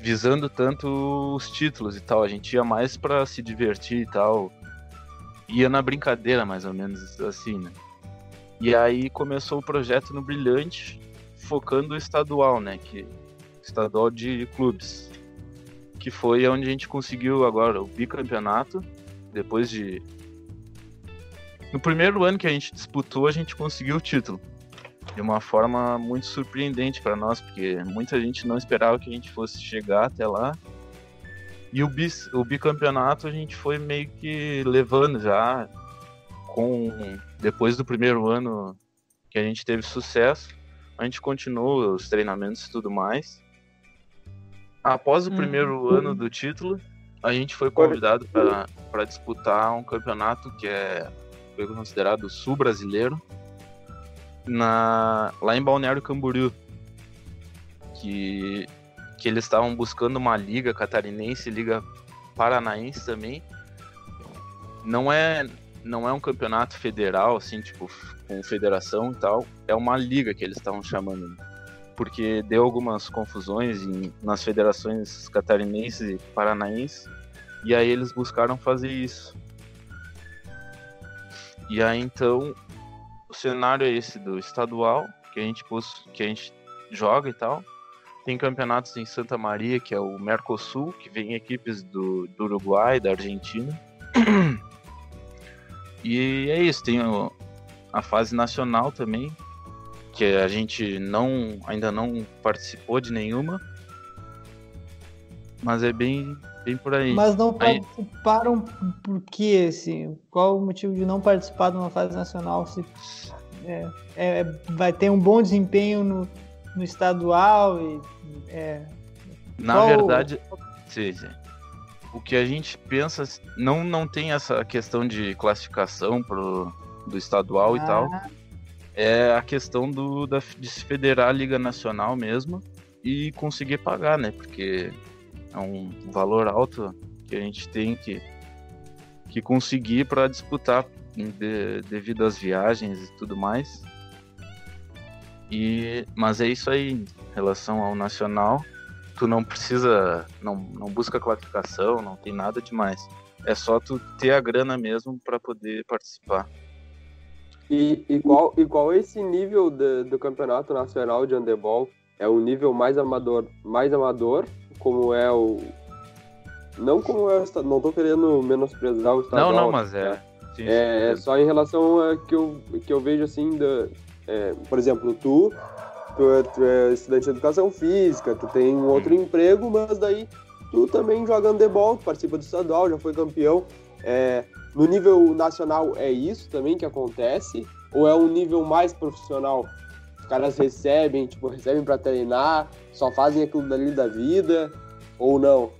visando 0.00 0.48
tanto 0.48 1.36
os 1.36 1.50
títulos 1.50 1.96
e 1.96 2.00
tal. 2.00 2.22
A 2.22 2.28
gente 2.28 2.54
ia 2.54 2.64
mais 2.64 2.96
pra 2.96 3.24
se 3.26 3.42
divertir 3.42 3.98
e 3.98 4.06
tal. 4.06 4.52
Ia 5.48 5.68
na 5.68 5.82
brincadeira, 5.82 6.44
mais 6.44 6.64
ou 6.64 6.72
menos 6.72 7.20
assim, 7.20 7.58
né? 7.58 7.70
E 8.60 8.74
aí 8.74 9.10
começou 9.10 9.58
o 9.58 9.62
projeto 9.62 10.12
no 10.12 10.22
Brilhante, 10.22 11.00
focando 11.36 11.94
o 11.94 11.96
estadual, 11.96 12.60
né? 12.60 12.78
Que 12.78 13.06
estadual 13.62 14.10
de 14.10 14.46
clubes. 14.56 15.10
Que 15.98 16.10
foi 16.10 16.46
onde 16.48 16.66
a 16.66 16.70
gente 16.70 16.88
conseguiu 16.88 17.44
agora 17.44 17.80
o 17.82 17.86
bicampeonato, 17.86 18.82
depois 19.32 19.68
de 19.68 20.02
no 21.72 21.78
primeiro 21.78 22.24
ano 22.24 22.36
que 22.36 22.46
a 22.46 22.50
gente 22.50 22.74
disputou, 22.74 23.28
a 23.28 23.32
gente 23.32 23.54
conseguiu 23.54 23.96
o 23.96 24.00
título. 24.00 24.40
De 25.14 25.20
uma 25.20 25.40
forma 25.40 25.98
muito 25.98 26.26
surpreendente 26.26 27.00
para 27.02 27.16
nós, 27.16 27.40
porque 27.40 27.82
muita 27.84 28.20
gente 28.20 28.46
não 28.46 28.56
esperava 28.56 28.98
que 28.98 29.10
a 29.10 29.12
gente 29.12 29.30
fosse 29.30 29.60
chegar 29.60 30.06
até 30.06 30.26
lá. 30.26 30.52
E 31.72 31.82
o, 31.82 31.88
bis, 31.88 32.26
o 32.32 32.44
bicampeonato 32.44 33.26
a 33.26 33.30
gente 33.30 33.54
foi 33.54 33.78
meio 33.78 34.08
que 34.08 34.62
levando 34.64 35.20
já 35.20 35.68
com 36.48 36.90
depois 37.38 37.76
do 37.76 37.84
primeiro 37.84 38.28
ano 38.28 38.76
que 39.30 39.38
a 39.38 39.42
gente 39.42 39.64
teve 39.64 39.82
sucesso, 39.82 40.48
a 40.98 41.04
gente 41.04 41.20
continuou 41.20 41.94
os 41.94 42.08
treinamentos 42.08 42.66
e 42.66 42.72
tudo 42.72 42.90
mais. 42.90 43.40
Após 44.82 45.26
o 45.26 45.32
Hum. 45.32 45.36
primeiro 45.36 45.90
ano 45.90 46.14
do 46.14 46.28
título, 46.28 46.80
a 47.22 47.32
gente 47.32 47.54
foi 47.54 47.70
convidado 47.70 48.26
para 48.28 49.04
disputar 49.04 49.72
um 49.72 49.84
campeonato 49.84 50.50
que 50.56 50.66
é 50.66 51.10
foi 51.54 51.66
considerado 51.66 52.28
sul 52.30 52.56
brasileiro 52.56 53.20
na 54.50 55.32
lá 55.40 55.56
em 55.56 55.62
Balneário 55.62 56.02
Camboriú, 56.02 56.52
que 58.00 58.66
que 59.16 59.28
eles 59.28 59.44
estavam 59.44 59.76
buscando 59.76 60.16
uma 60.16 60.34
liga 60.36 60.72
catarinense, 60.72 61.50
liga 61.50 61.84
paranaense 62.34 63.04
também. 63.04 63.42
Não 64.84 65.12
é 65.12 65.46
não 65.84 66.08
é 66.08 66.12
um 66.12 66.18
campeonato 66.18 66.76
federal 66.76 67.36
assim, 67.36 67.60
tipo 67.60 67.88
com 68.26 68.42
federação 68.42 69.12
e 69.12 69.14
tal, 69.14 69.46
é 69.68 69.74
uma 69.74 69.96
liga 69.96 70.34
que 70.34 70.42
eles 70.42 70.56
estavam 70.56 70.82
chamando. 70.82 71.36
Porque 71.96 72.42
deu 72.42 72.64
algumas 72.64 73.08
confusões 73.08 73.82
em- 73.82 74.12
nas 74.22 74.42
federações 74.42 75.28
catarinenses 75.28 76.10
e 76.10 76.18
paranaenses, 76.34 77.08
e 77.64 77.74
aí 77.74 77.88
eles 77.88 78.10
buscaram 78.12 78.56
fazer 78.56 78.90
isso. 78.90 79.36
E 81.68 81.82
aí 81.82 82.00
então 82.00 82.54
o 83.30 83.34
cenário 83.34 83.86
é 83.86 83.90
esse 83.90 84.18
do 84.18 84.38
estadual, 84.38 85.06
que 85.32 85.40
a 85.40 85.42
gente 85.42 85.64
que 86.12 86.22
a 86.22 86.26
gente 86.26 86.52
joga 86.90 87.28
e 87.30 87.32
tal. 87.32 87.64
Tem 88.24 88.36
campeonatos 88.36 88.96
em 88.96 89.04
Santa 89.06 89.38
Maria, 89.38 89.80
que 89.80 89.94
é 89.94 90.00
o 90.00 90.18
Mercosul, 90.18 90.92
que 90.92 91.08
vem 91.08 91.34
equipes 91.34 91.82
do, 91.82 92.26
do 92.36 92.44
Uruguai, 92.44 93.00
da 93.00 93.10
Argentina. 93.10 93.78
E 96.02 96.48
é 96.50 96.62
isso, 96.62 96.82
tem 96.82 96.98
o- 97.02 97.30
a 97.92 98.00
fase 98.00 98.34
nacional 98.34 98.90
também, 98.90 99.30
que 100.14 100.24
a 100.24 100.48
gente 100.48 100.98
não 100.98 101.60
ainda 101.66 101.92
não 101.92 102.24
participou 102.42 103.00
de 103.02 103.12
nenhuma. 103.12 103.60
Mas 105.62 105.82
é 105.82 105.92
bem, 105.92 106.36
bem 106.64 106.76
por 106.76 106.94
aí. 106.94 107.12
Mas 107.12 107.36
não 107.36 107.56
Aí- 107.60 107.80
participaram 107.80 108.60
por 109.02 109.20
quê, 109.30 109.66
assim? 109.68 110.18
Qual 110.30 110.58
o 110.58 110.60
motivo 110.60 110.94
de 110.94 111.04
não 111.04 111.20
participar 111.20 111.70
de 111.70 111.76
uma 111.76 111.90
fase 111.90 112.14
nacional? 112.14 112.66
Se 112.66 112.84
é, 113.64 113.88
é, 114.16 114.44
vai 114.70 114.92
ter 114.92 115.10
um 115.10 115.18
bom 115.18 115.40
desempenho 115.42 116.02
no, 116.04 116.28
no 116.76 116.82
estadual 116.84 117.80
e 117.80 118.00
é, 118.48 118.82
Na 119.58 119.74
qual- 119.74 119.86
verdade, 119.88 120.40
sim. 120.88 121.12
o 122.14 122.20
que 122.20 122.36
a 122.36 122.44
gente 122.46 122.76
pensa 122.78 123.22
não 123.56 123.84
não 123.84 124.06
tem 124.08 124.32
essa 124.32 124.64
questão 124.64 125.06
de 125.06 125.34
classificação 125.34 126.22
pro 126.22 126.72
do 127.06 127.16
estadual 127.18 127.76
e 127.76 127.80
tal. 127.80 128.08
Ah, 128.12 128.28
É 128.94 129.34
a 129.34 129.42
questão 129.42 129.90
do 129.90 130.26
da, 130.26 130.40
de 130.58 130.68
se 130.68 130.84
federar 130.84 131.28
a 131.28 131.32
liga 131.32 131.58
nacional 131.58 132.14
mesmo 132.16 132.60
e 133.02 133.32
conseguir 133.32 133.78
pagar, 133.78 134.18
né? 134.18 134.30
Porque 134.30 134.92
é 135.52 135.58
um 135.58 135.90
valor 136.10 136.48
alto 136.48 136.94
que 137.26 137.36
a 137.36 137.40
gente 137.40 137.68
tem 137.68 137.96
que 137.96 138.20
que 139.28 139.40
conseguir 139.40 140.06
para 140.06 140.26
disputar 140.26 140.84
de- 141.14 141.82
devido 141.82 142.24
às 142.24 142.36
viagens 142.36 142.98
e 142.98 143.16
tudo 143.16 143.36
mais. 143.36 143.82
E 145.50 146.04
mas 146.16 146.40
é 146.40 146.46
isso 146.46 146.70
aí 146.70 146.92
em 146.92 147.04
relação 147.34 147.82
ao 147.82 147.94
nacional. 147.94 148.64
Tu 149.16 149.26
não 149.26 149.44
precisa, 149.44 150.26
não, 150.42 150.56
não 150.56 150.88
busca 150.88 151.20
classificação, 151.20 152.00
não 152.00 152.16
tem 152.16 152.32
nada 152.32 152.60
demais. 152.60 153.00
É 153.44 153.54
só 153.54 153.78
tu 153.78 154.00
ter 154.18 154.32
a 154.32 154.40
grana 154.40 154.76
mesmo 154.76 155.18
para 155.24 155.38
poder 155.38 155.84
participar. 155.84 156.48
E, 157.70 158.04
e, 158.08 158.18
qual, 158.20 158.92
é 158.92 158.98
esse 158.98 159.22
nível 159.22 159.70
de- 159.70 160.04
do 160.04 160.18
campeonato 160.18 160.74
nacional 160.74 161.24
de 161.24 161.34
handebol? 161.34 161.88
É 162.18 162.28
um 162.28 162.40
nível 162.40 162.72
mais 162.72 162.98
amador, 162.98 163.46
mais 163.64 163.92
amador, 163.92 164.44
como 164.80 165.14
é 165.14 165.30
o. 165.30 165.58
Não 166.78 167.00
como 167.00 167.30
é 167.30 167.38
o 167.38 167.42
esta- 167.42 167.62
Não 167.62 167.80
tô 167.80 167.92
querendo 167.92 168.42
menosprezar 168.42 169.12
o 169.12 169.16
Não, 169.18 169.22
estadual. 169.22 169.52
não, 169.52 169.70
mas 169.72 169.94
é. 169.94 170.20
sim, 170.56 170.64
É, 170.66 171.10
é 171.12 171.16
sim. 171.16 171.22
só 171.22 171.38
em 171.38 171.44
relação 171.44 172.00
a 172.00 172.16
que 172.16 172.34
eu, 172.34 172.60
que 172.86 172.92
eu 172.92 172.98
vejo 173.00 173.22
assim, 173.24 173.50
da, 173.56 173.86
é, 174.26 174.54
por 174.68 174.78
exemplo, 174.78 175.12
tu, 175.14 175.52
tu, 176.16 176.30
é- 176.32 176.42
tu 176.42 176.64
é 176.64 176.92
estudante 176.92 177.24
de 177.24 177.30
educação 177.30 177.70
física, 177.70 178.34
tu 178.34 178.46
tem 178.48 178.74
um 178.74 178.86
outro 178.86 179.14
Uhum. 179.14 179.22
emprego, 179.22 179.70
mas 179.70 179.98
daí 179.98 180.26
tu 180.70 180.86
também 180.86 181.26
joga 181.26 181.50
handebol, 181.50 181.96
participa 181.98 182.38
do 182.38 182.42
estadual, 182.42 182.88
já 182.88 182.98
foi 182.98 183.12
campeão. 183.12 183.64
É, 184.02 184.44
no 184.74 184.86
nível 184.86 185.34
nacional 185.34 185.92
é 185.96 186.10
isso 186.10 186.48
também 186.48 186.78
que 186.78 186.86
acontece? 186.86 187.66
Ou 187.92 188.08
é 188.08 188.14
um 188.14 188.28
nível 188.28 188.64
mais 188.64 188.92
profissional? 188.94 189.66
Os 190.30 190.38
caras 190.38 190.56
recebem, 190.58 191.26
tipo, 191.26 191.48
recebem 191.48 191.82
pra 191.82 191.98
treinar, 191.98 192.68
só 192.92 193.10
fazem 193.10 193.42
aquilo 193.42 193.68
dali 193.68 193.90
da 193.90 194.06
vida, 194.06 194.70
ou 195.18 195.40
não? 195.40 195.72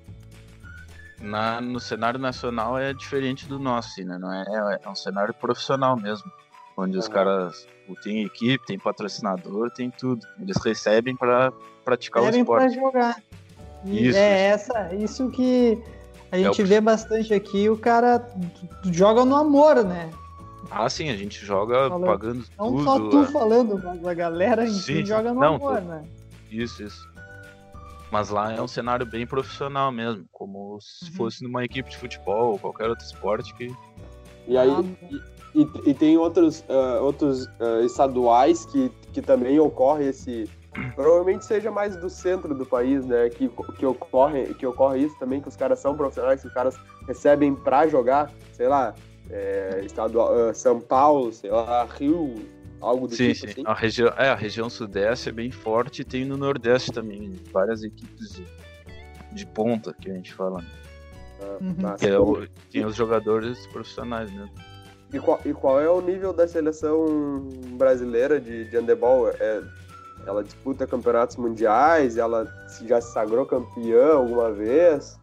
Na, 1.20 1.60
no 1.60 1.78
cenário 1.78 2.18
nacional 2.18 2.76
é 2.76 2.92
diferente 2.92 3.46
do 3.46 3.60
nosso, 3.60 3.90
assim, 3.92 4.02
né? 4.04 4.18
Não 4.18 4.32
é, 4.32 4.44
é 4.84 4.88
um 4.88 4.94
cenário 4.96 5.32
profissional 5.32 5.96
mesmo. 5.96 6.28
Onde 6.76 6.98
os 6.98 7.06
caras 7.06 7.64
tem 8.02 8.24
equipe, 8.24 8.66
tem 8.66 8.76
patrocinador, 8.76 9.70
tem 9.70 9.88
tudo. 9.88 10.26
Eles 10.40 10.56
recebem 10.64 11.14
para 11.14 11.52
praticar 11.84 12.20
o 12.20 12.26
Devem 12.26 12.44
pra 12.44 12.66
esporte. 12.66 12.74
jogar. 12.84 13.22
E 13.84 14.08
Isso, 14.08 14.18
é 14.18 14.46
essa, 14.46 14.92
isso 14.96 15.30
que 15.30 15.80
a 16.32 16.36
É 16.36 16.40
o 16.40 16.44
gente 16.46 16.56
que- 16.56 16.64
vê 16.64 16.80
bastante 16.80 17.32
aqui, 17.32 17.68
o 17.70 17.76
cara 17.78 18.26
joga 18.86 19.24
no 19.24 19.36
amor, 19.36 19.84
né? 19.84 20.10
Ah, 20.70 20.88
sim, 20.88 21.10
a 21.10 21.16
gente 21.16 21.44
joga 21.44 21.88
Falou. 21.88 22.06
pagando 22.06 22.44
Não 22.58 22.70
tudo. 22.76 22.84
só 22.84 22.98
tu 23.00 23.18
é. 23.18 23.26
falando, 23.32 23.80
mas 23.82 24.06
a 24.06 24.14
galera 24.14 24.64
em 24.64 24.70
si 24.72 24.98
Sim, 25.00 25.04
joga 25.04 25.34
no 25.34 25.40
não, 25.40 25.54
amor, 25.56 25.80
tô- 25.80 25.88
né? 25.88 26.04
Isso, 26.50 26.82
isso. 26.82 27.08
Mas 28.10 28.28
lá 28.28 28.52
é 28.52 28.60
um 28.60 28.68
cenário 28.68 29.06
bem 29.06 29.26
profissional 29.26 29.90
mesmo, 29.92 30.24
como 30.32 30.78
se 30.80 31.06
Uhum. 31.10 31.16
fosse 31.16 31.42
numa 31.44 31.64
equipe 31.64 31.88
de 31.90 31.96
futebol 31.96 32.52
ou 32.52 32.58
qualquer 32.58 32.88
outro 32.88 33.04
esporte 33.04 33.54
que. 33.54 33.74
E 34.46 34.56
aí, 34.56 34.70
Ah, 34.70 35.18
E, 35.52 35.68
e 35.90 35.94
tem 35.94 36.16
outros, 36.16 36.64
ah, 36.68 37.00
outros 37.00 37.48
ah, 37.58 37.80
estaduais 37.84 38.64
que, 38.66 38.88
que 39.12 39.20
também 39.20 39.58
ocorre 39.58 40.04
esse. 40.08 40.48
Provavelmente 40.94 41.44
seja 41.44 41.72
mais 41.72 41.96
do 41.96 42.08
centro 42.08 42.54
do 42.54 42.64
país, 42.64 43.04
né? 43.04 43.28
Que, 43.28 43.48
que, 43.76 43.84
ocorre, 43.84 44.54
que 44.54 44.64
ocorre 44.64 45.00
isso 45.00 45.18
também, 45.18 45.40
que 45.40 45.48
os 45.48 45.56
caras 45.56 45.80
são 45.80 45.96
profissionais, 45.96 46.40
que 46.40 46.46
os 46.46 46.54
caras 46.54 46.76
recebem 47.08 47.52
pra 47.56 47.88
jogar, 47.88 48.30
sei 48.52 48.68
lá, 48.68 48.94
é, 49.30 49.82
estadual, 49.84 50.48
ah, 50.48 50.54
São 50.54 50.80
Paulo, 50.80 51.32
sei 51.32 51.50
lá, 51.50 51.84
Rio, 51.84 52.34
algo 52.80 53.06
do 53.06 53.14
Sim, 53.14 53.32
tipo 53.32 53.46
sim. 53.46 53.50
assim. 53.52 53.62
A 53.66 53.74
região, 53.74 54.08
é, 54.16 54.28
a 54.30 54.34
região 54.34 54.68
sudeste 54.70 55.28
é 55.28 55.32
bem 55.32 55.50
forte 55.50 56.02
e 56.02 56.04
tem 56.04 56.24
no 56.24 56.36
nordeste 56.36 56.92
também 56.92 57.38
várias 57.52 57.82
equipes 57.82 58.32
de, 58.34 58.44
de 59.32 59.46
ponta 59.46 59.94
que 60.00 60.10
a 60.10 60.14
gente 60.14 60.32
fala. 60.34 60.60
né? 60.60 60.66
Ah, 61.42 61.56
Uhum. 61.60 61.96
é 62.08 62.18
o- 62.18 62.46
tem 62.70 62.84
os 62.84 62.94
jogadores 62.94 63.66
profissionais 63.68 64.30
mesmo. 64.32 64.50
E, 65.12 65.18
qual, 65.18 65.40
e 65.44 65.52
qual 65.52 65.80
é 65.80 65.90
o 65.90 66.00
nível 66.00 66.32
da 66.32 66.46
seleção 66.46 67.48
brasileira 67.72 68.40
de, 68.40 68.64
de 68.64 68.76
handebol? 68.76 69.28
É, 69.28 69.62
ela 70.26 70.42
disputa 70.44 70.86
campeonatos 70.86 71.36
mundiais? 71.36 72.16
Ela 72.16 72.46
já 72.86 73.00
se 73.00 73.12
sagrou 73.12 73.44
campeã 73.44 74.14
alguma 74.14 74.52
vez? 74.52 75.18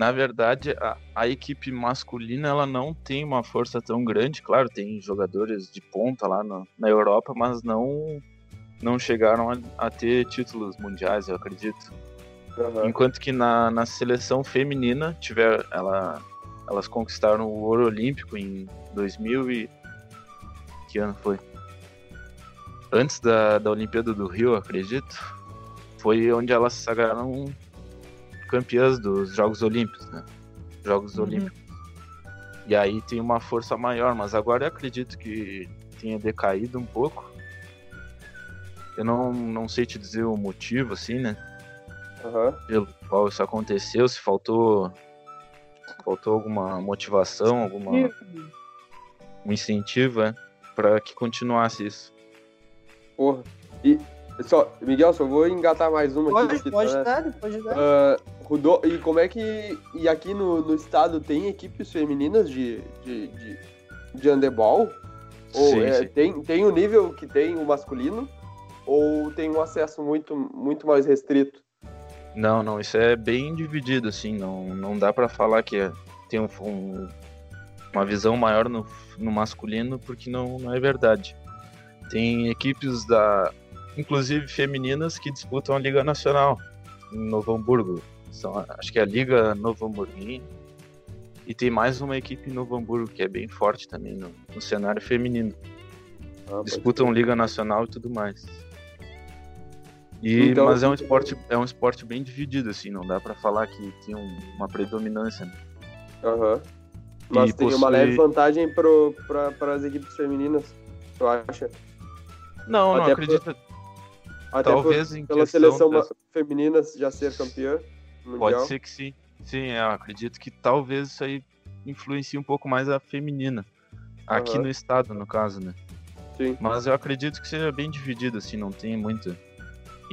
Na 0.00 0.10
verdade, 0.10 0.70
a, 0.80 0.96
a 1.14 1.28
equipe 1.28 1.70
masculina 1.70 2.48
ela 2.48 2.64
não 2.64 2.94
tem 2.94 3.22
uma 3.22 3.44
força 3.44 3.82
tão 3.82 4.02
grande. 4.02 4.40
Claro, 4.40 4.66
tem 4.70 4.98
jogadores 4.98 5.70
de 5.70 5.82
ponta 5.82 6.26
lá 6.26 6.42
no- 6.42 6.66
na 6.78 6.88
Europa, 6.88 7.34
mas 7.36 7.62
não 7.62 8.18
não 8.80 8.98
chegaram 8.98 9.50
a, 9.50 9.58
a 9.76 9.90
ter 9.90 10.24
títulos 10.24 10.74
mundiais, 10.78 11.28
eu 11.28 11.36
acredito. 11.36 11.92
Aham. 12.58 12.88
Enquanto 12.88 13.20
que 13.20 13.30
na, 13.30 13.70
na 13.70 13.84
seleção 13.84 14.42
feminina 14.42 15.14
tiver, 15.20 15.66
ela, 15.70 16.18
elas 16.66 16.88
conquistaram 16.88 17.44
o 17.46 17.60
ouro 17.64 17.84
olímpico 17.84 18.38
em 18.38 18.66
2000 18.94 19.50
e 19.50 19.68
que 20.88 20.98
ano 20.98 21.14
foi? 21.22 21.38
Antes 22.90 23.20
da, 23.20 23.58
da 23.58 23.70
Olimpíada 23.70 24.14
do 24.14 24.26
Rio, 24.26 24.54
acredito. 24.56 25.14
Foi 25.98 26.32
onde 26.32 26.54
elas 26.54 26.72
sagraram 26.72 27.44
campeãs 28.50 28.98
dos 28.98 29.34
Jogos 29.34 29.62
Olímpicos, 29.62 30.06
né? 30.10 30.24
Jogos 30.84 31.16
Uhum. 31.16 31.24
Olímpicos. 31.24 31.58
E 32.66 32.74
aí 32.76 33.00
tem 33.02 33.20
uma 33.20 33.40
força 33.40 33.76
maior, 33.76 34.14
mas 34.14 34.34
agora 34.34 34.64
eu 34.64 34.68
acredito 34.68 35.16
que 35.18 35.68
tenha 36.00 36.18
decaído 36.18 36.78
um 36.78 36.84
pouco. 36.86 37.30
Eu 38.96 39.04
não, 39.04 39.32
não 39.32 39.68
sei 39.68 39.86
te 39.86 39.98
dizer 39.98 40.24
o 40.24 40.36
motivo, 40.36 40.92
assim, 40.94 41.18
né? 41.18 41.36
Aham. 42.22 42.52
pelo 42.66 42.86
qual 43.08 43.28
isso 43.28 43.42
aconteceu, 43.42 44.06
se 44.06 44.20
faltou 44.20 44.92
faltou 46.04 46.34
alguma 46.34 46.78
motivação, 46.80 47.62
alguma 47.62 47.92
um 49.44 49.52
incentivo, 49.52 50.20
é, 50.22 50.34
para 50.76 51.00
que 51.00 51.14
continuasse 51.14 51.86
isso. 51.86 52.12
Porra. 53.16 53.42
E 53.82 53.98
só, 54.42 54.70
Miguel, 54.82 55.12
só 55.14 55.24
vou 55.24 55.48
engatar 55.48 55.90
mais 55.90 56.14
uma 56.14 56.28
aqui. 56.30 56.32
Pode, 56.48 56.54
porque 56.56 56.70
pode 56.70 56.92
tá- 56.92 57.02
dar, 57.02 57.32
pode 57.32 57.62
dar. 57.62 57.74
Ah, 57.78 58.16
E 58.84 58.98
como 58.98 59.18
é 59.20 59.28
que. 59.28 59.78
E 59.94 60.08
aqui 60.08 60.34
no, 60.34 60.60
no 60.60 60.74
estado 60.74 61.20
tem 61.20 61.46
equipes 61.46 61.92
femininas 61.92 62.50
de, 62.50 62.80
de, 63.04 63.28
de, 63.28 63.58
de 64.14 64.28
handebol? 64.28 64.90
Ou 65.54 65.66
Sim, 65.66 65.82
é, 65.82 65.92
sim. 65.92 66.06
Tem, 66.08 66.42
tem 66.42 66.64
o 66.64 66.70
nível 66.72 67.12
que 67.12 67.26
tem 67.26 67.56
o 67.56 67.64
masculino? 67.64 68.28
Ou 68.86 69.30
tem 69.30 69.48
um 69.50 69.60
acesso 69.60 70.02
muito, 70.02 70.34
muito 70.34 70.86
mais 70.86 71.06
restrito? 71.06 71.62
Não, 72.34 72.62
não, 72.62 72.80
isso 72.80 72.96
é 72.96 73.14
bem 73.14 73.54
dividido, 73.54 74.08
assim, 74.08 74.36
não, 74.36 74.74
não 74.74 74.98
dá 74.98 75.12
pra 75.12 75.28
falar 75.28 75.62
que 75.62 75.76
é- 75.76 75.92
tem 76.28 76.40
um- 76.40 76.48
um- 76.60 77.08
uma 77.92 78.04
visão 78.04 78.36
maior 78.36 78.68
no, 78.68 78.86
no 79.18 79.30
masculino, 79.32 79.98
porque 79.98 80.30
não, 80.30 80.58
não 80.58 80.72
é 80.74 80.78
verdade. 80.80 81.36
Tem 82.08 82.48
equipes 82.48 83.04
da, 83.06 83.52
inclusive 83.96 84.46
femininas, 84.48 85.18
que 85.18 85.30
disputam 85.32 85.74
a 85.74 85.78
Liga 85.78 86.02
Nacional 86.04 86.56
em 87.12 87.28
Novo 87.28 87.54
Hamburgo. 87.54 88.00
São, 88.30 88.64
acho 88.78 88.92
que 88.92 88.98
é 88.98 89.02
a 89.02 89.06
Liga 89.06 89.54
Novo 89.54 89.86
Hamburguinho. 89.86 90.42
E 91.46 91.54
tem 91.54 91.68
mais 91.70 92.00
uma 92.00 92.16
equipe 92.16 92.48
em 92.48 92.52
Novo 92.52 92.76
Hamburgo, 92.76 93.10
que 93.10 93.22
é 93.22 93.28
bem 93.28 93.48
forte 93.48 93.88
também 93.88 94.14
no, 94.16 94.30
no 94.54 94.60
cenário 94.60 95.02
feminino. 95.02 95.52
Ah, 96.50 96.62
disputam 96.64 97.12
Liga 97.12 97.34
Nacional 97.34 97.84
e 97.84 97.88
tudo 97.88 98.08
mais. 98.08 98.46
E, 100.22 100.50
Então- 100.50 100.66
mas 100.66 100.82
é 100.82 100.88
um 100.88 100.94
esporte 100.94 101.36
é 101.48 101.56
um 101.56 101.64
esporte 101.64 102.04
bem 102.04 102.22
dividido 102.22 102.68
assim, 102.70 102.90
não 102.90 103.06
dá 103.06 103.18
pra 103.18 103.34
falar 103.34 103.66
que 103.66 103.92
tem 104.04 104.14
um- 104.14 104.38
uma 104.56 104.68
predominância. 104.68 105.46
né? 105.46 105.52
Aham. 106.22 106.60
Mas 107.30 107.50
E 107.50 107.52
tem 107.54 107.66
uma 107.68 107.72
possui- 107.78 107.90
leve 107.92 108.16
vantagem 108.16 108.74
para 108.74 109.74
as 109.74 109.84
equipes 109.84 110.14
femininas, 110.16 110.74
tu 111.16 111.26
acha? 111.26 111.70
Não, 112.68 112.94
não 112.96 113.02
Até 113.04 113.12
acredito. 113.12 113.56
Até 114.52 114.70
Talvez 114.70 115.08
por- 115.10 115.26
pela 115.28 115.46
seleção 115.46 115.90
ma- 115.90 116.06
feminina 116.32 116.80
já 116.96 117.10
ser 117.10 117.34
campeã 117.36 117.78
mundial. 118.38 118.52
Pode 118.52 118.68
ser 118.68 118.78
que 118.78 118.88
sim. 118.88 119.14
Sim, 119.44 119.70
eu 119.70 119.90
acredito 119.90 120.38
que 120.38 120.50
talvez 120.50 121.08
isso 121.08 121.24
aí 121.24 121.42
influencie 121.86 122.38
um 122.38 122.42
pouco 122.42 122.68
mais 122.68 122.88
a 122.88 123.00
feminina. 123.00 123.64
Aqui 124.26 124.58
no 124.58 124.68
estado, 124.68 125.12
no 125.12 125.26
caso, 125.26 125.60
né? 125.60 125.74
Sim. 126.36 126.56
Mas 126.60 126.86
eu 126.86 126.94
acredito 126.94 127.40
que 127.40 127.48
seja 127.48 127.72
bem 127.72 127.90
dividido, 127.90 128.38
assim, 128.38 128.56
não 128.56 128.70
tem 128.70 128.96
muita. 128.96 129.36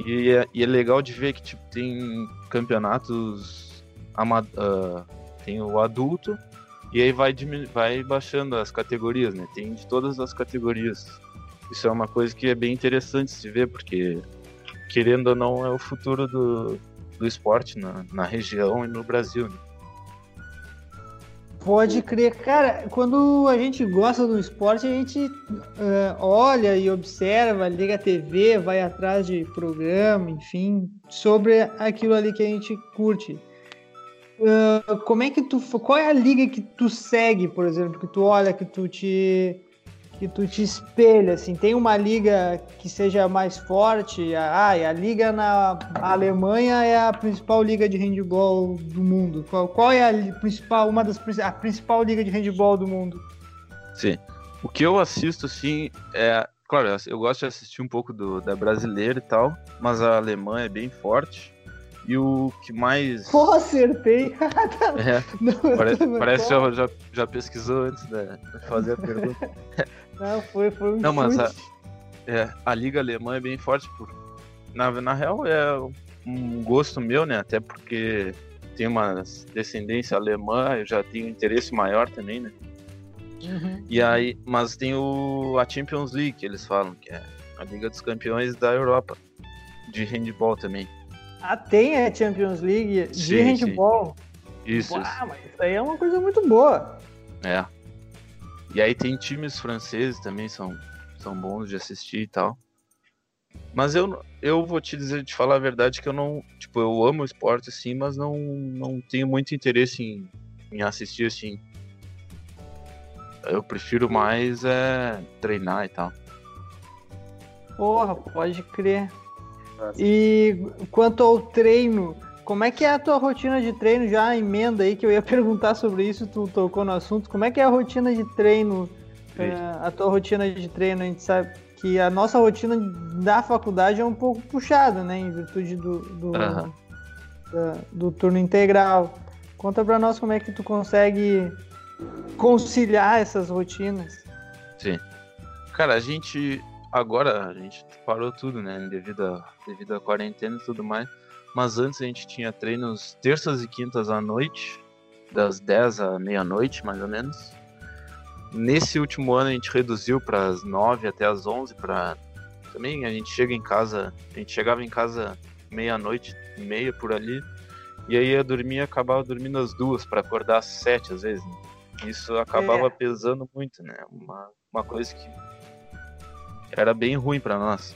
E 0.04 0.30
é, 0.30 0.46
e 0.52 0.62
é 0.62 0.66
legal 0.66 1.00
de 1.00 1.12
ver 1.12 1.32
que 1.32 1.42
tipo, 1.42 1.62
tem 1.70 2.28
campeonatos. 2.50 3.84
ah, 4.14 5.04
tem 5.44 5.62
o 5.62 5.78
adulto, 5.78 6.36
e 6.92 7.00
aí 7.00 7.12
vai, 7.12 7.34
vai 7.72 8.02
baixando 8.02 8.56
as 8.56 8.70
categorias, 8.70 9.34
né? 9.34 9.46
Tem 9.54 9.72
de 9.72 9.86
todas 9.86 10.18
as 10.18 10.32
categorias. 10.32 11.20
Isso 11.70 11.86
é 11.86 11.90
uma 11.90 12.08
coisa 12.08 12.34
que 12.34 12.48
é 12.48 12.54
bem 12.54 12.72
interessante 12.72 13.30
se 13.30 13.50
ver, 13.50 13.68
porque, 13.68 14.20
querendo 14.90 15.28
ou 15.28 15.34
não, 15.34 15.64
é 15.64 15.70
o 15.70 15.78
futuro 15.78 16.26
do, 16.26 16.78
do 17.18 17.26
esporte 17.26 17.78
na, 17.78 18.04
na 18.12 18.24
região 18.24 18.84
e 18.84 18.88
no 18.88 19.02
Brasil. 19.02 19.48
Né? 19.48 19.56
Pode 21.64 22.00
crer. 22.02 22.34
Cara, 22.36 22.86
quando 22.90 23.46
a 23.48 23.58
gente 23.58 23.84
gosta 23.84 24.26
do 24.26 24.38
esporte, 24.38 24.86
a 24.86 24.90
gente 24.90 25.30
eh, 25.78 26.16
olha 26.18 26.76
e 26.76 26.88
observa, 26.88 27.68
liga 27.68 27.96
a 27.96 27.98
TV, 27.98 28.58
vai 28.58 28.80
atrás 28.80 29.26
de 29.26 29.44
programa, 29.54 30.30
enfim, 30.30 30.88
sobre 31.08 31.62
aquilo 31.78 32.14
ali 32.14 32.32
que 32.32 32.42
a 32.42 32.46
gente 32.46 32.76
curte. 32.94 33.38
Ah, 34.40 34.96
como 35.04 35.22
é 35.22 35.30
que 35.30 35.42
tu. 35.42 35.60
Qual 35.80 35.98
é 35.98 36.08
a 36.08 36.12
liga 36.12 36.46
que 36.46 36.60
tu 36.60 36.88
segue, 36.88 37.48
por 37.48 37.66
exemplo, 37.66 37.98
que 37.98 38.06
tu 38.06 38.22
olha, 38.22 38.52
que 38.52 38.64
tu 38.64 38.88
te. 38.88 39.60
Que 40.18 40.26
tu 40.26 40.46
te 40.46 40.62
espelha, 40.62 41.34
assim? 41.34 41.54
Tem 41.54 41.74
uma 41.74 41.96
liga 41.96 42.60
que 42.78 42.88
seja 42.88 43.28
mais 43.28 43.56
forte? 43.56 44.34
Ah, 44.34 44.70
a 44.70 44.92
liga 44.92 45.30
na 45.30 45.78
Alemanha 45.94 46.84
é 46.84 46.98
a 46.98 47.12
principal 47.12 47.62
liga 47.62 47.88
de 47.88 47.96
handball 47.96 48.76
do 48.76 49.02
mundo. 49.02 49.44
Qual, 49.48 49.68
qual 49.68 49.92
é 49.92 50.08
a 50.10 50.32
principal, 50.34 50.88
uma 50.88 51.04
das 51.04 51.18
a 51.38 51.52
principal 51.52 52.02
liga 52.02 52.24
de 52.24 52.30
handball 52.30 52.76
do 52.76 52.86
mundo? 52.86 53.20
Sim. 53.94 54.18
O 54.62 54.68
que 54.68 54.84
eu 54.84 54.98
assisto, 54.98 55.46
assim, 55.46 55.90
é. 56.12 56.48
Claro, 56.68 56.88
eu 57.06 57.18
gosto 57.18 57.40
de 57.40 57.46
assistir 57.46 57.80
um 57.80 57.88
pouco 57.88 58.12
do, 58.12 58.42
da 58.42 58.54
brasileira 58.54 59.18
e 59.18 59.22
tal, 59.22 59.56
mas 59.80 60.02
a 60.02 60.18
alemã 60.18 60.60
é 60.60 60.68
bem 60.68 60.90
forte. 60.90 61.54
E 62.08 62.16
o 62.16 62.50
que 62.64 62.72
mais. 62.72 63.28
Pô, 63.30 63.52
acertei! 63.52 64.34
É, 64.98 65.22
Não, 65.40 65.76
parece, 65.76 66.00
não, 66.06 66.18
parece 66.18 66.44
que 66.44 66.50
já, 66.50 66.70
já, 66.72 66.88
já 67.12 67.26
pesquisou 67.26 67.84
antes 67.84 68.04
de 68.06 68.26
de 68.26 68.66
fazer 68.66 68.92
a 68.92 68.96
pergunta. 68.96 69.50
Não, 70.20 70.42
foi, 70.42 70.70
foi 70.70 70.94
um 70.94 71.00
Não, 71.00 71.12
mas 71.12 71.38
a-. 71.38 71.52
É, 72.26 72.52
a 72.64 72.74
liga 72.74 73.00
alemã 73.00 73.36
é 73.36 73.40
bem 73.40 73.56
forte. 73.56 73.88
Por... 73.96 74.08
Na, 74.74 74.90
na 75.00 75.14
real, 75.14 75.46
é 75.46 75.78
um 76.26 76.62
gosto 76.62 77.00
meu, 77.00 77.24
né? 77.24 77.38
Até 77.38 77.58
porque 77.58 78.34
tem 78.76 78.86
uma 78.86 79.22
descendência 79.54 80.16
alemã, 80.16 80.76
eu 80.76 80.86
já 80.86 81.02
tenho 81.02 81.28
interesse 81.28 81.72
maior 81.74 82.08
também, 82.08 82.40
né? 82.40 82.52
Uhum. 83.42 83.84
E 83.88 84.02
aí, 84.02 84.36
mas 84.44 84.76
tem 84.76 84.94
o, 84.94 85.58
a 85.58 85.68
Champions 85.68 86.12
League, 86.12 86.32
que 86.32 86.46
eles 86.46 86.66
falam, 86.66 86.94
que 86.94 87.10
é 87.10 87.22
a 87.56 87.64
Liga 87.64 87.88
dos 87.88 88.00
Campeões 88.00 88.54
da 88.56 88.72
Europa, 88.72 89.16
de 89.90 90.04
handball 90.04 90.56
também. 90.56 90.86
Ah, 91.40 91.56
tem 91.56 92.04
a 92.04 92.14
Champions 92.14 92.60
League 92.60 93.08
de 93.08 93.16
Sim, 93.16 93.42
handball. 93.42 94.14
Isso, 94.66 94.96
isso. 94.96 94.96
Ah, 94.96 95.24
mas 95.26 95.38
isso 95.38 95.62
aí 95.62 95.74
é 95.74 95.82
uma 95.82 95.96
coisa 95.96 96.20
muito 96.20 96.46
boa. 96.46 96.98
É. 97.42 97.64
E 98.74 98.82
aí 98.82 98.94
tem 98.94 99.16
times 99.16 99.58
franceses 99.58 100.20
também, 100.20 100.48
são, 100.48 100.78
são 101.18 101.34
bons 101.34 101.68
de 101.68 101.76
assistir 101.76 102.20
e 102.20 102.26
tal. 102.28 102.58
Mas 103.72 103.94
eu, 103.94 104.22
eu 104.42 104.64
vou 104.66 104.80
te 104.80 104.96
dizer, 104.96 105.24
te 105.24 105.34
falar 105.34 105.56
a 105.56 105.60
verdade, 105.60 106.02
que 106.02 106.08
eu 106.08 106.12
não. 106.12 106.42
Tipo, 106.58 106.80
eu 106.80 107.04
amo 107.04 107.22
o 107.22 107.24
esporte, 107.24 107.70
assim, 107.70 107.94
mas 107.94 108.16
não, 108.16 108.36
não 108.36 109.00
tenho 109.00 109.26
muito 109.26 109.54
interesse 109.54 110.02
em, 110.02 110.28
em 110.72 110.82
assistir, 110.82 111.26
assim. 111.26 111.60
Eu 113.44 113.62
prefiro 113.62 114.10
mais 114.10 114.64
é, 114.64 115.22
treinar 115.40 115.84
e 115.84 115.88
tal. 115.88 116.12
Porra, 117.76 118.14
pode 118.14 118.62
crer. 118.62 119.10
Nossa. 119.78 120.02
E 120.02 120.56
quanto 120.90 121.22
ao 121.22 121.40
treino, 121.40 122.16
como 122.48 122.64
é 122.64 122.70
que 122.70 122.82
é 122.82 122.94
a 122.94 122.98
tua 122.98 123.18
rotina 123.18 123.60
de 123.60 123.74
treino? 123.74 124.08
Já 124.08 124.34
emenda 124.34 124.82
aí 124.82 124.96
que 124.96 125.04
eu 125.04 125.12
ia 125.12 125.20
perguntar 125.20 125.74
sobre 125.74 126.08
isso, 126.08 126.26
tu 126.26 126.48
tocou 126.48 126.82
no 126.82 126.92
assunto. 126.92 127.28
Como 127.28 127.44
é 127.44 127.50
que 127.50 127.60
é 127.60 127.64
a 127.64 127.68
rotina 127.68 128.14
de 128.14 128.24
treino? 128.34 128.88
é, 129.38 129.52
a 129.82 129.90
tua 129.90 130.08
rotina 130.08 130.50
de 130.50 130.66
treino, 130.66 131.02
a 131.02 131.04
gente 131.04 131.22
sabe 131.22 131.50
que 131.76 132.00
a 132.00 132.08
nossa 132.08 132.38
rotina 132.38 132.74
da 133.22 133.42
faculdade 133.42 134.00
é 134.00 134.04
um 134.04 134.14
pouco 134.14 134.40
puxada, 134.40 135.04
né? 135.04 135.18
Em 135.18 135.30
virtude 135.30 135.76
do, 135.76 135.98
do, 135.98 136.34
Aham. 136.36 136.72
da- 137.52 137.76
do 137.92 138.10
turno 138.10 138.38
integral. 138.38 139.18
Conta 139.58 139.84
pra 139.84 139.98
nós 139.98 140.18
como 140.18 140.32
é 140.32 140.40
que 140.40 140.50
tu 140.50 140.64
consegue 140.64 141.52
conciliar 142.38 143.20
essas 143.20 143.50
rotinas. 143.50 144.24
Sim. 144.78 144.98
Cara, 145.74 145.94
a 145.94 146.00
gente. 146.00 146.64
Agora 146.90 147.46
a 147.48 147.52
gente 147.52 147.84
parou 148.06 148.32
tudo, 148.32 148.62
né? 148.62 148.88
Devido 148.90 149.22
a, 149.26 149.44
devido 149.66 149.94
à 149.94 150.00
quarentena 150.00 150.56
e 150.56 150.64
tudo 150.64 150.82
mais. 150.82 151.06
Mas 151.54 151.78
antes 151.78 152.00
a 152.00 152.04
gente 152.04 152.26
tinha 152.26 152.52
treinos 152.52 153.16
terças 153.20 153.62
e 153.62 153.68
quintas 153.68 154.10
à 154.10 154.20
noite, 154.20 154.78
das 155.32 155.60
10 155.60 156.00
à 156.00 156.18
meia-noite, 156.18 156.84
mais 156.84 157.00
ou 157.00 157.08
menos. 157.08 157.52
Nesse 158.52 158.98
último 158.98 159.34
ano 159.34 159.50
a 159.50 159.52
gente 159.52 159.70
reduziu 159.70 160.20
para 160.20 160.46
as 160.46 160.62
9 160.64 161.06
até 161.08 161.26
as 161.26 161.46
11 161.46 161.74
para 161.74 162.16
também 162.72 163.04
a 163.04 163.10
gente 163.10 163.28
chega 163.30 163.52
em 163.52 163.62
casa, 163.62 164.12
a 164.34 164.38
gente 164.38 164.52
chegava 164.52 164.82
em 164.84 164.88
casa 164.88 165.36
meia-noite 165.70 166.34
meia 166.58 166.92
por 166.92 167.12
ali. 167.12 167.40
E 168.08 168.16
aí 168.16 168.28
ia 168.30 168.42
dormir 168.44 168.76
e 168.76 168.80
acabava 168.80 169.22
dormindo 169.22 169.58
às 169.58 169.74
duas 169.74 170.04
para 170.06 170.20
acordar 170.20 170.58
às 170.58 170.64
sete 170.66 171.12
às 171.12 171.22
vezes. 171.22 171.44
né? 171.44 171.56
Isso 172.06 172.34
acabava 172.38 172.86
É. 172.86 172.90
pesando 172.90 173.48
muito, 173.54 173.82
né? 173.82 173.96
Uma, 174.10 174.48
uma 174.72 174.82
coisa 174.84 175.14
que 175.14 175.28
era 176.72 176.94
bem 176.94 177.16
ruim 177.16 177.40
para 177.40 177.58
nós, 177.58 177.94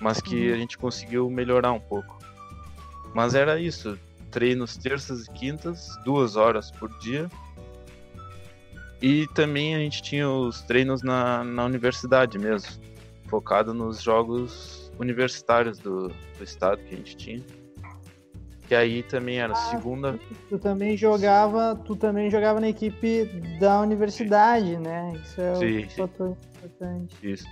mas 0.00 0.20
que 0.20 0.48
Uhum. 0.48 0.54
a 0.54 0.58
gente 0.58 0.76
conseguiu 0.76 1.30
melhorar 1.30 1.72
um 1.72 1.80
pouco. 1.80 2.18
Mas 3.16 3.34
era 3.34 3.58
isso, 3.58 3.98
treinos 4.30 4.76
terças 4.76 5.26
e 5.26 5.30
quintas, 5.30 5.88
duas 6.04 6.36
horas 6.36 6.70
por 6.70 6.90
dia. 6.98 7.30
E 9.00 9.26
também 9.28 9.74
a 9.74 9.78
gente 9.78 10.02
tinha 10.02 10.28
os 10.28 10.60
treinos 10.60 11.02
na, 11.02 11.42
na 11.42 11.64
universidade 11.64 12.38
mesmo, 12.38 12.70
focado 13.26 13.72
nos 13.72 14.02
jogos 14.02 14.92
universitários 14.98 15.78
do, 15.78 16.08
do 16.08 16.44
estado 16.44 16.76
que 16.84 16.94
a 16.94 16.98
gente 16.98 17.16
tinha. 17.16 17.42
Que 18.68 18.74
aí 18.74 19.02
também 19.02 19.40
era 19.40 19.54
segunda, 19.54 20.20
Tu 20.50 20.58
também 20.58 20.94
jogava, 20.94 21.74
tu 21.86 21.96
também 21.96 22.30
jogava 22.30 22.60
na 22.60 22.68
equipe 22.68 23.24
da 23.58 23.80
universidade, 23.80 24.76
né? 24.76 25.18
Isso 25.24 25.40
é 25.40 25.54
Sim, 25.54 25.78
um 25.78 25.88
sim. 25.88 25.96
fator 25.96 26.36
importante. 26.58 27.16
Isso. 27.22 27.46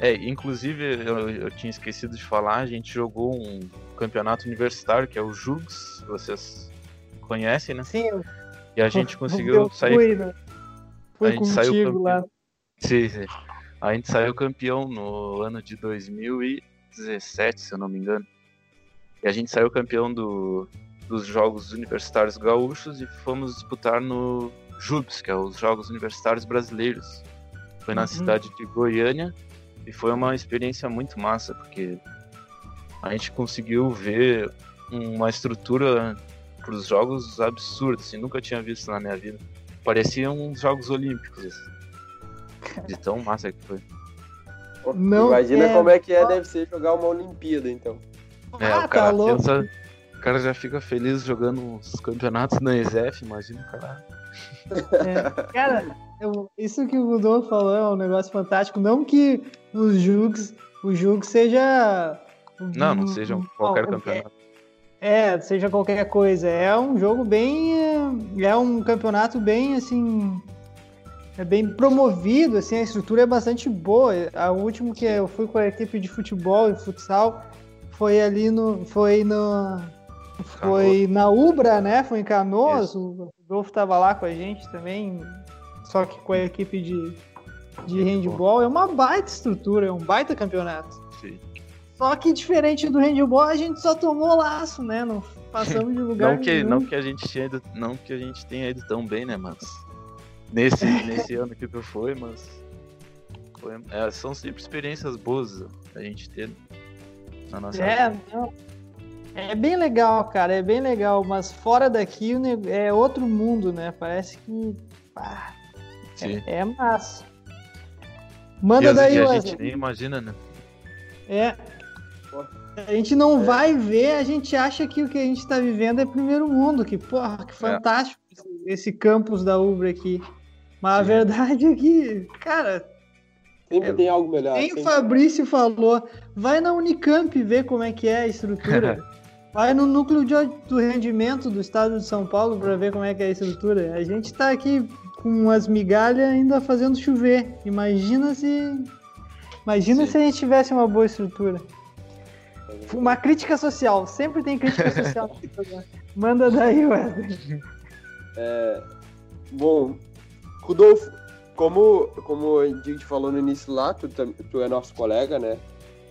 É, 0.00 0.14
inclusive 0.14 0.82
eu, 1.06 1.30
eu 1.30 1.50
tinha 1.52 1.70
esquecido 1.70 2.16
de 2.16 2.24
falar, 2.24 2.56
a 2.56 2.66
gente 2.66 2.92
jogou 2.92 3.36
um 3.36 3.60
campeonato 4.06 4.46
universitário 4.46 5.06
que 5.06 5.18
é 5.18 5.22
o 5.22 5.32
JUGS, 5.32 6.04
vocês 6.08 6.70
conhecem, 7.20 7.74
né? 7.74 7.84
Sim, 7.84 8.08
eu, 8.08 8.24
E 8.76 8.82
a 8.82 8.88
gente 8.88 9.16
conseguiu 9.16 9.54
eu 9.54 9.70
sair. 9.70 9.94
fui, 9.94 10.16
né? 10.16 10.32
a 10.34 11.18
Fui 11.18 11.30
gente 11.32 11.46
saiu 11.48 11.72
campeão. 11.84 12.02
lá. 12.02 12.24
Sim, 12.78 13.08
sim. 13.08 13.24
A 13.80 13.94
gente 13.94 14.10
saiu 14.10 14.34
campeão 14.34 14.88
no 14.88 15.42
ano 15.42 15.62
de 15.62 15.76
2017, 15.76 17.60
se 17.60 17.72
eu 17.74 17.78
não 17.78 17.88
me 17.88 17.98
engano. 17.98 18.26
E 19.22 19.28
a 19.28 19.32
gente 19.32 19.50
saiu 19.50 19.70
campeão 19.70 20.12
do, 20.12 20.68
dos 21.08 21.26
Jogos 21.26 21.72
Universitários 21.72 22.36
Gaúchos 22.36 23.00
e 23.00 23.06
fomos 23.06 23.54
disputar 23.54 24.00
no 24.00 24.50
JUBS, 24.80 25.22
que 25.22 25.30
é 25.30 25.34
os 25.36 25.56
Jogos 25.58 25.90
Universitários 25.90 26.44
Brasileiros. 26.44 27.22
Foi 27.80 27.94
na 27.94 28.02
Uhum. 28.02 28.06
cidade 28.06 28.48
de 28.56 28.64
Goiânia 28.66 29.32
e 29.86 29.92
foi 29.92 30.12
uma 30.12 30.34
experiência 30.34 30.88
muito 30.88 31.18
massa, 31.20 31.54
porque 31.54 31.98
a 33.02 33.10
gente 33.10 33.32
conseguiu 33.32 33.90
ver 33.90 34.50
uma 34.90 35.28
estrutura 35.28 36.16
para 36.58 36.74
os 36.74 36.86
jogos 36.86 37.40
absurda, 37.40 38.00
assim, 38.00 38.16
nunca 38.18 38.40
tinha 38.40 38.62
visto 38.62 38.90
na 38.90 39.00
minha 39.00 39.16
vida. 39.16 39.38
Pareciam 39.84 40.38
uns 40.38 40.60
Jogos 40.60 40.90
Olímpicos, 40.90 41.44
assim, 41.44 42.86
de 42.86 42.96
tão 42.96 43.18
massa 43.20 43.50
que 43.50 43.60
foi. 43.66 43.78
Não 44.94 45.28
Imagina 45.28 45.64
é- 45.64 45.72
como 45.72 45.90
é 45.90 45.98
que 45.98 46.12
é, 46.12 46.24
deve 46.26 46.46
ser 46.46 46.68
jogar 46.68 46.94
uma 46.94 47.06
Olimpíada, 47.08 47.68
então. 47.68 47.98
É, 48.60 48.66
Ah, 48.72 48.78
o 48.78 48.82
tá 48.82 48.88
cara 48.88 49.10
louco. 49.10 49.36
pensa, 49.36 49.68
o 50.16 50.20
cara 50.20 50.38
já 50.38 50.54
fica 50.54 50.80
feliz 50.80 51.22
jogando 51.24 51.60
uns 51.60 51.92
campeonatos 52.00 52.60
na 52.60 52.76
ESEF, 52.76 53.24
imagina 53.24 53.60
o 53.66 53.70
cara. 53.72 54.06
É, 55.04 55.30
cara, 55.52 55.96
eu- 56.20 56.50
isso 56.56 56.86
que 56.86 56.96
o 56.96 57.06
Rodolfo 57.08 57.48
falou 57.48 57.74
é 57.74 57.88
um 57.90 57.96
negócio 57.96 58.30
fantástico. 58.32 58.78
Não 58.78 59.04
que 59.04 59.42
os 59.74 59.94
Jugs, 59.96 60.54
o 60.84 60.94
Jug 60.94 61.26
seja. 61.26 62.20
Não, 62.76 62.94
não 62.94 63.06
seja 63.06 63.36
um- 63.36 63.44
qualquer 63.56 63.86
campeonato. 63.86 64.30
É, 65.00 65.38
seja 65.40 65.68
qualquer 65.68 66.04
coisa. 66.04 66.48
É 66.48 66.78
um 66.78 66.96
jogo 66.98 67.24
bem. 67.24 67.74
é, 68.38 68.44
É 68.44 68.56
um 68.56 68.82
campeonato 68.82 69.40
bem 69.40 69.74
assim. 69.74 70.40
É 71.38 71.44
bem 71.44 71.66
promovido, 71.66 72.58
assim, 72.58 72.76
a 72.76 72.82
estrutura 72.82 73.22
é 73.22 73.26
bastante 73.26 73.68
boa. 73.68 74.12
A 74.34 74.50
último 74.52 74.94
que 74.94 75.04
eu 75.06 75.26
fui 75.26 75.46
com 75.46 75.56
a 75.58 75.66
equipe 75.66 75.98
de 75.98 76.06
futebol 76.06 76.70
e 76.70 76.76
futsal 76.76 77.42
foi 77.92 78.20
ali 78.20 78.50
no. 78.50 78.84
Foi 78.84 79.24
no. 79.24 79.80
Foi 80.44 81.06
na 81.08 81.28
Ubra, 81.30 81.80
né? 81.80 82.04
Foi 82.04 82.20
em 82.20 82.24
Canoas. 82.24 82.90
Isso. 82.90 82.98
O 83.00 83.30
Rodolfo 83.48 83.72
tava 83.72 83.98
lá 83.98 84.14
com 84.14 84.26
a 84.26 84.30
gente 84.34 84.70
também. 84.70 85.20
Só 85.84 86.04
que 86.04 86.18
com 86.20 86.32
a 86.32 86.38
equipe 86.38 86.80
de, 86.80 87.12
de 87.86 88.02
handball. 88.02 88.62
É 88.62 88.66
uma 88.66 88.86
baita 88.88 89.28
estrutura, 89.28 89.86
é 89.86 89.92
um 89.92 89.98
baita 89.98 90.34
campeonato. 90.34 91.00
Só 92.02 92.16
que 92.16 92.32
diferente 92.32 92.88
do 92.88 92.98
handball, 92.98 93.42
a 93.42 93.54
gente 93.54 93.80
só 93.80 93.94
tomou 93.94 94.36
laço, 94.36 94.82
né? 94.82 95.04
Não 95.04 95.20
passamos 95.52 95.94
de 95.94 96.00
lugar 96.02 96.32
Não 96.34 96.42
que, 96.42 96.50
nenhum. 96.52 96.68
não 96.68 96.80
que 96.84 96.96
a 96.96 97.00
gente 97.00 97.28
tinha 97.28 97.44
ido, 97.44 97.62
não 97.76 97.96
que 97.96 98.12
a 98.12 98.18
gente 98.18 98.44
tenha 98.46 98.70
ido 98.70 98.84
tão 98.88 99.06
bem, 99.06 99.24
né, 99.24 99.36
mas 99.36 99.56
nesse, 100.52 100.84
nesse 101.06 101.36
ano 101.36 101.54
que 101.54 101.68
tu 101.68 101.80
foi, 101.80 102.16
mas 102.16 102.50
foi- 103.60 103.80
é, 103.92 104.10
são 104.10 104.34
sempre 104.34 104.60
experiências 104.60 105.14
boas 105.14 105.64
a 105.94 106.00
gente 106.02 106.28
ter 106.28 106.50
na 107.52 107.60
nossa 107.60 107.80
É, 107.80 108.10
vida. 108.10 108.20
não. 108.32 108.52
É 109.36 109.54
bem 109.54 109.76
legal, 109.76 110.24
cara, 110.24 110.54
é 110.54 110.60
bem 110.60 110.80
legal, 110.80 111.22
mas 111.22 111.52
fora 111.52 111.88
daqui 111.88 112.32
é 112.68 112.92
outro 112.92 113.24
mundo, 113.28 113.72
né? 113.72 113.94
Parece 113.96 114.38
que 114.38 114.76
pá, 115.14 115.54
Sim. 116.16 116.42
é 116.48 116.64
massa. 116.64 117.24
E, 118.60 118.66
Manda 118.66 118.90
as- 118.90 118.96
daí, 118.96 119.14
e 119.14 119.18
a 119.20 119.28
Wesley. 119.28 119.40
gente 119.52 119.62
nem 119.62 119.72
imagina, 119.72 120.20
né? 120.20 120.34
É. 121.28 121.54
A 122.76 122.92
gente 122.92 123.14
não 123.14 123.44
vai 123.44 123.76
ver, 123.76 124.12
a 124.12 124.22
gente 124.22 124.56
acha 124.56 124.86
que 124.86 125.02
o 125.02 125.08
que 125.08 125.18
a 125.18 125.22
gente 125.22 125.46
tá 125.46 125.60
vivendo 125.60 126.00
é 126.00 126.06
primeiro 126.06 126.48
mundo, 126.48 126.84
que 126.84 126.96
porra, 126.96 127.44
que 127.44 127.54
fantástico 127.54 128.20
esse, 128.32 128.48
esse 128.66 128.92
campus 128.92 129.44
da 129.44 129.58
Ubra 129.60 129.90
aqui. 129.90 130.22
Mas 130.80 131.00
a 131.00 131.02
verdade 131.02 131.66
é 131.68 131.74
que, 131.74 132.26
cara, 132.40 132.84
Sempre 133.72 133.88
É, 133.88 133.92
tem 133.94 134.08
algo 134.08 134.30
melhor. 134.30 134.54
Nem 134.54 134.74
o. 134.74 134.82
Fabrício 134.82 135.46
falou. 135.46 136.06
Vai 136.36 136.60
na 136.60 136.74
Unicamp 136.74 137.42
ver 137.42 137.64
como 137.64 137.82
é 137.82 137.90
que 137.90 138.06
é 138.06 138.22
a 138.22 138.28
estrutura. 138.28 139.02
Vai 139.54 139.74
no 139.74 139.84
núcleo 139.86 140.24
de, 140.24 140.34
do 140.66 140.78
rendimento 140.78 141.50
do 141.50 141.60
estado 141.60 141.98
de 141.98 142.04
São 142.04 142.26
Paulo 142.26 142.58
para 142.58 142.74
ver 142.74 142.90
como 142.90 143.04
é 143.04 143.12
que 143.12 143.22
é 143.22 143.26
a 143.26 143.30
estrutura. 143.30 143.94
A 143.94 144.02
gente 144.02 144.32
tá 144.32 144.50
aqui 144.50 144.88
com 145.16 145.50
as 145.50 145.68
migalhas 145.68 146.30
ainda 146.30 146.60
fazendo 146.60 146.98
chover. 146.98 147.54
Imagina 147.64 148.34
se. 148.34 148.78
Imagina 149.64 150.06
Sim. 150.06 150.10
se 150.10 150.16
a 150.16 150.20
gente 150.20 150.38
tivesse 150.38 150.72
uma 150.72 150.88
boa 150.88 151.04
estrutura. 151.04 151.60
Uma 152.92 153.16
crítica 153.16 153.56
social. 153.56 154.06
Sempre 154.06 154.42
tem 154.42 154.58
crítica 154.58 154.90
social. 154.90 155.36
Manda 156.16 156.50
daí, 156.50 156.84
Wesley. 156.84 157.60
Bom, 159.52 159.96
Rodolfo, 160.62 161.10
como, 161.56 162.08
como 162.24 162.58
a 162.58 162.68
gente 162.68 163.04
falou 163.04 163.30
no 163.30 163.38
início 163.38 163.72
lá, 163.72 163.92
tu, 163.92 164.08
tu 164.08 164.60
é 164.60 164.68
nosso 164.68 164.94
colega, 164.94 165.38
né? 165.38 165.58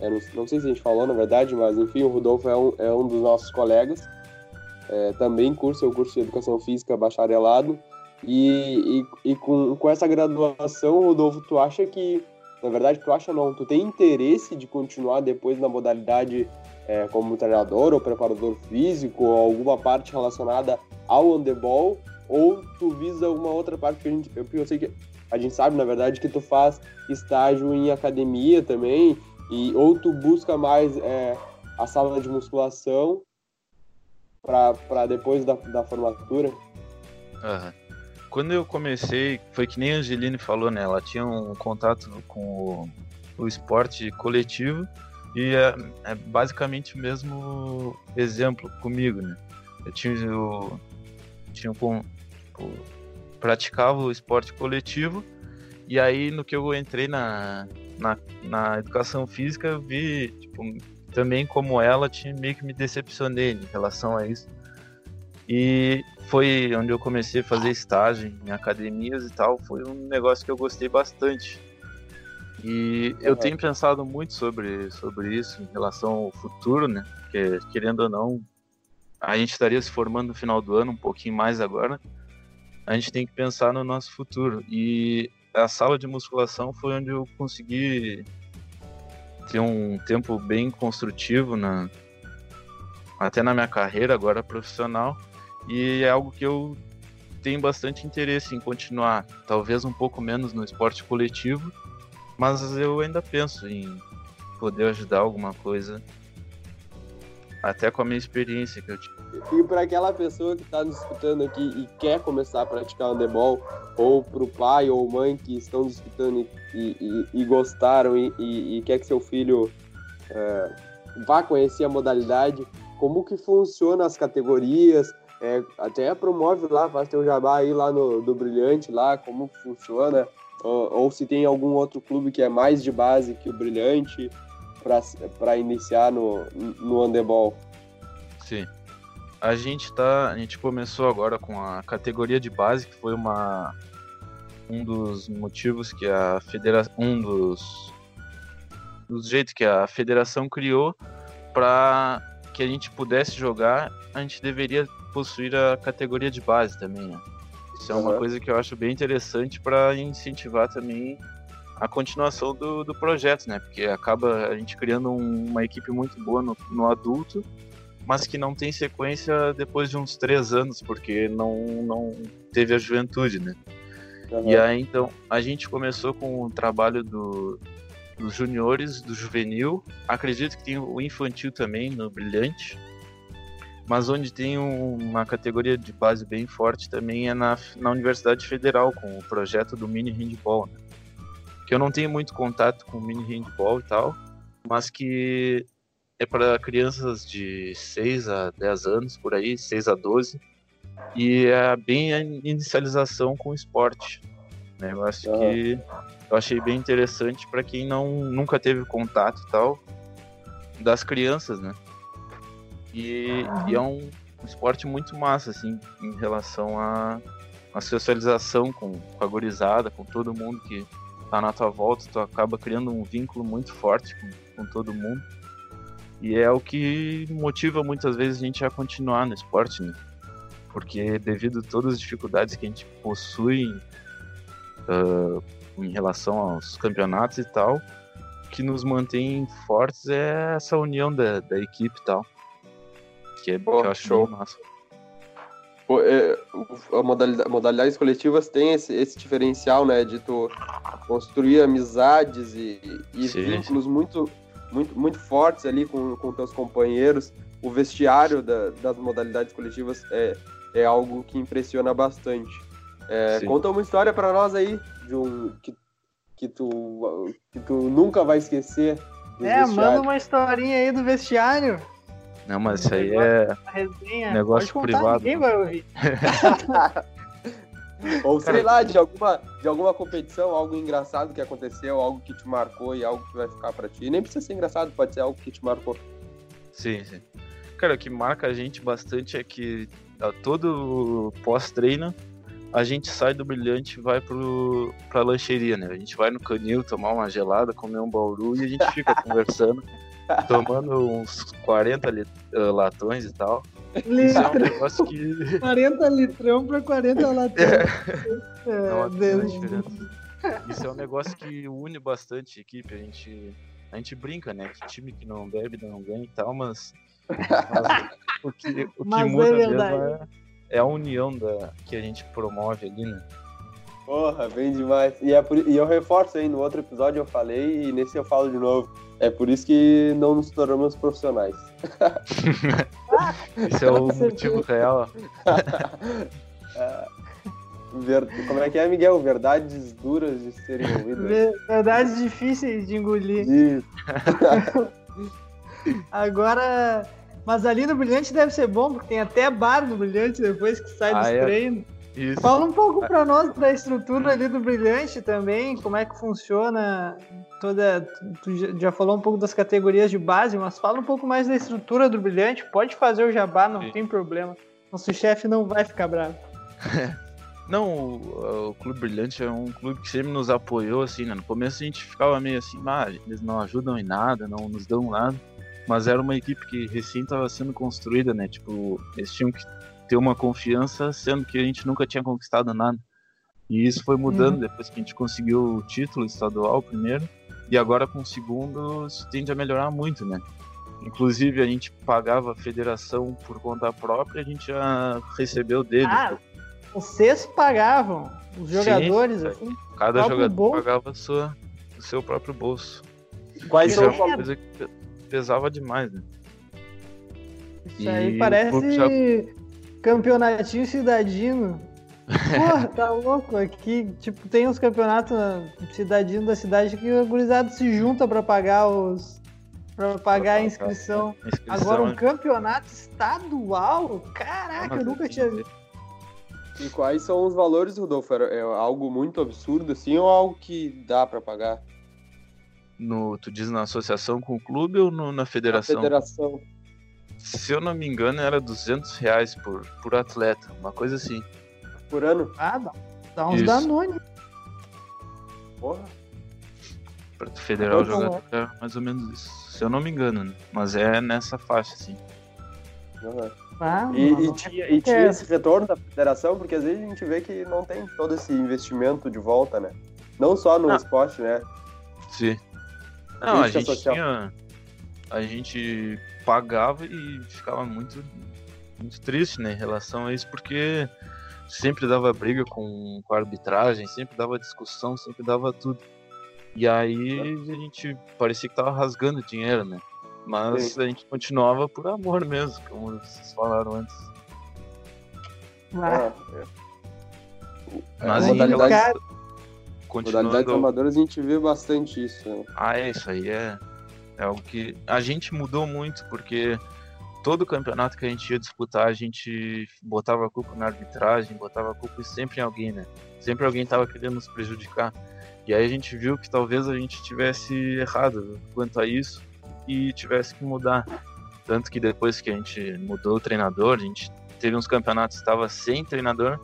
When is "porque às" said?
456.56-456.84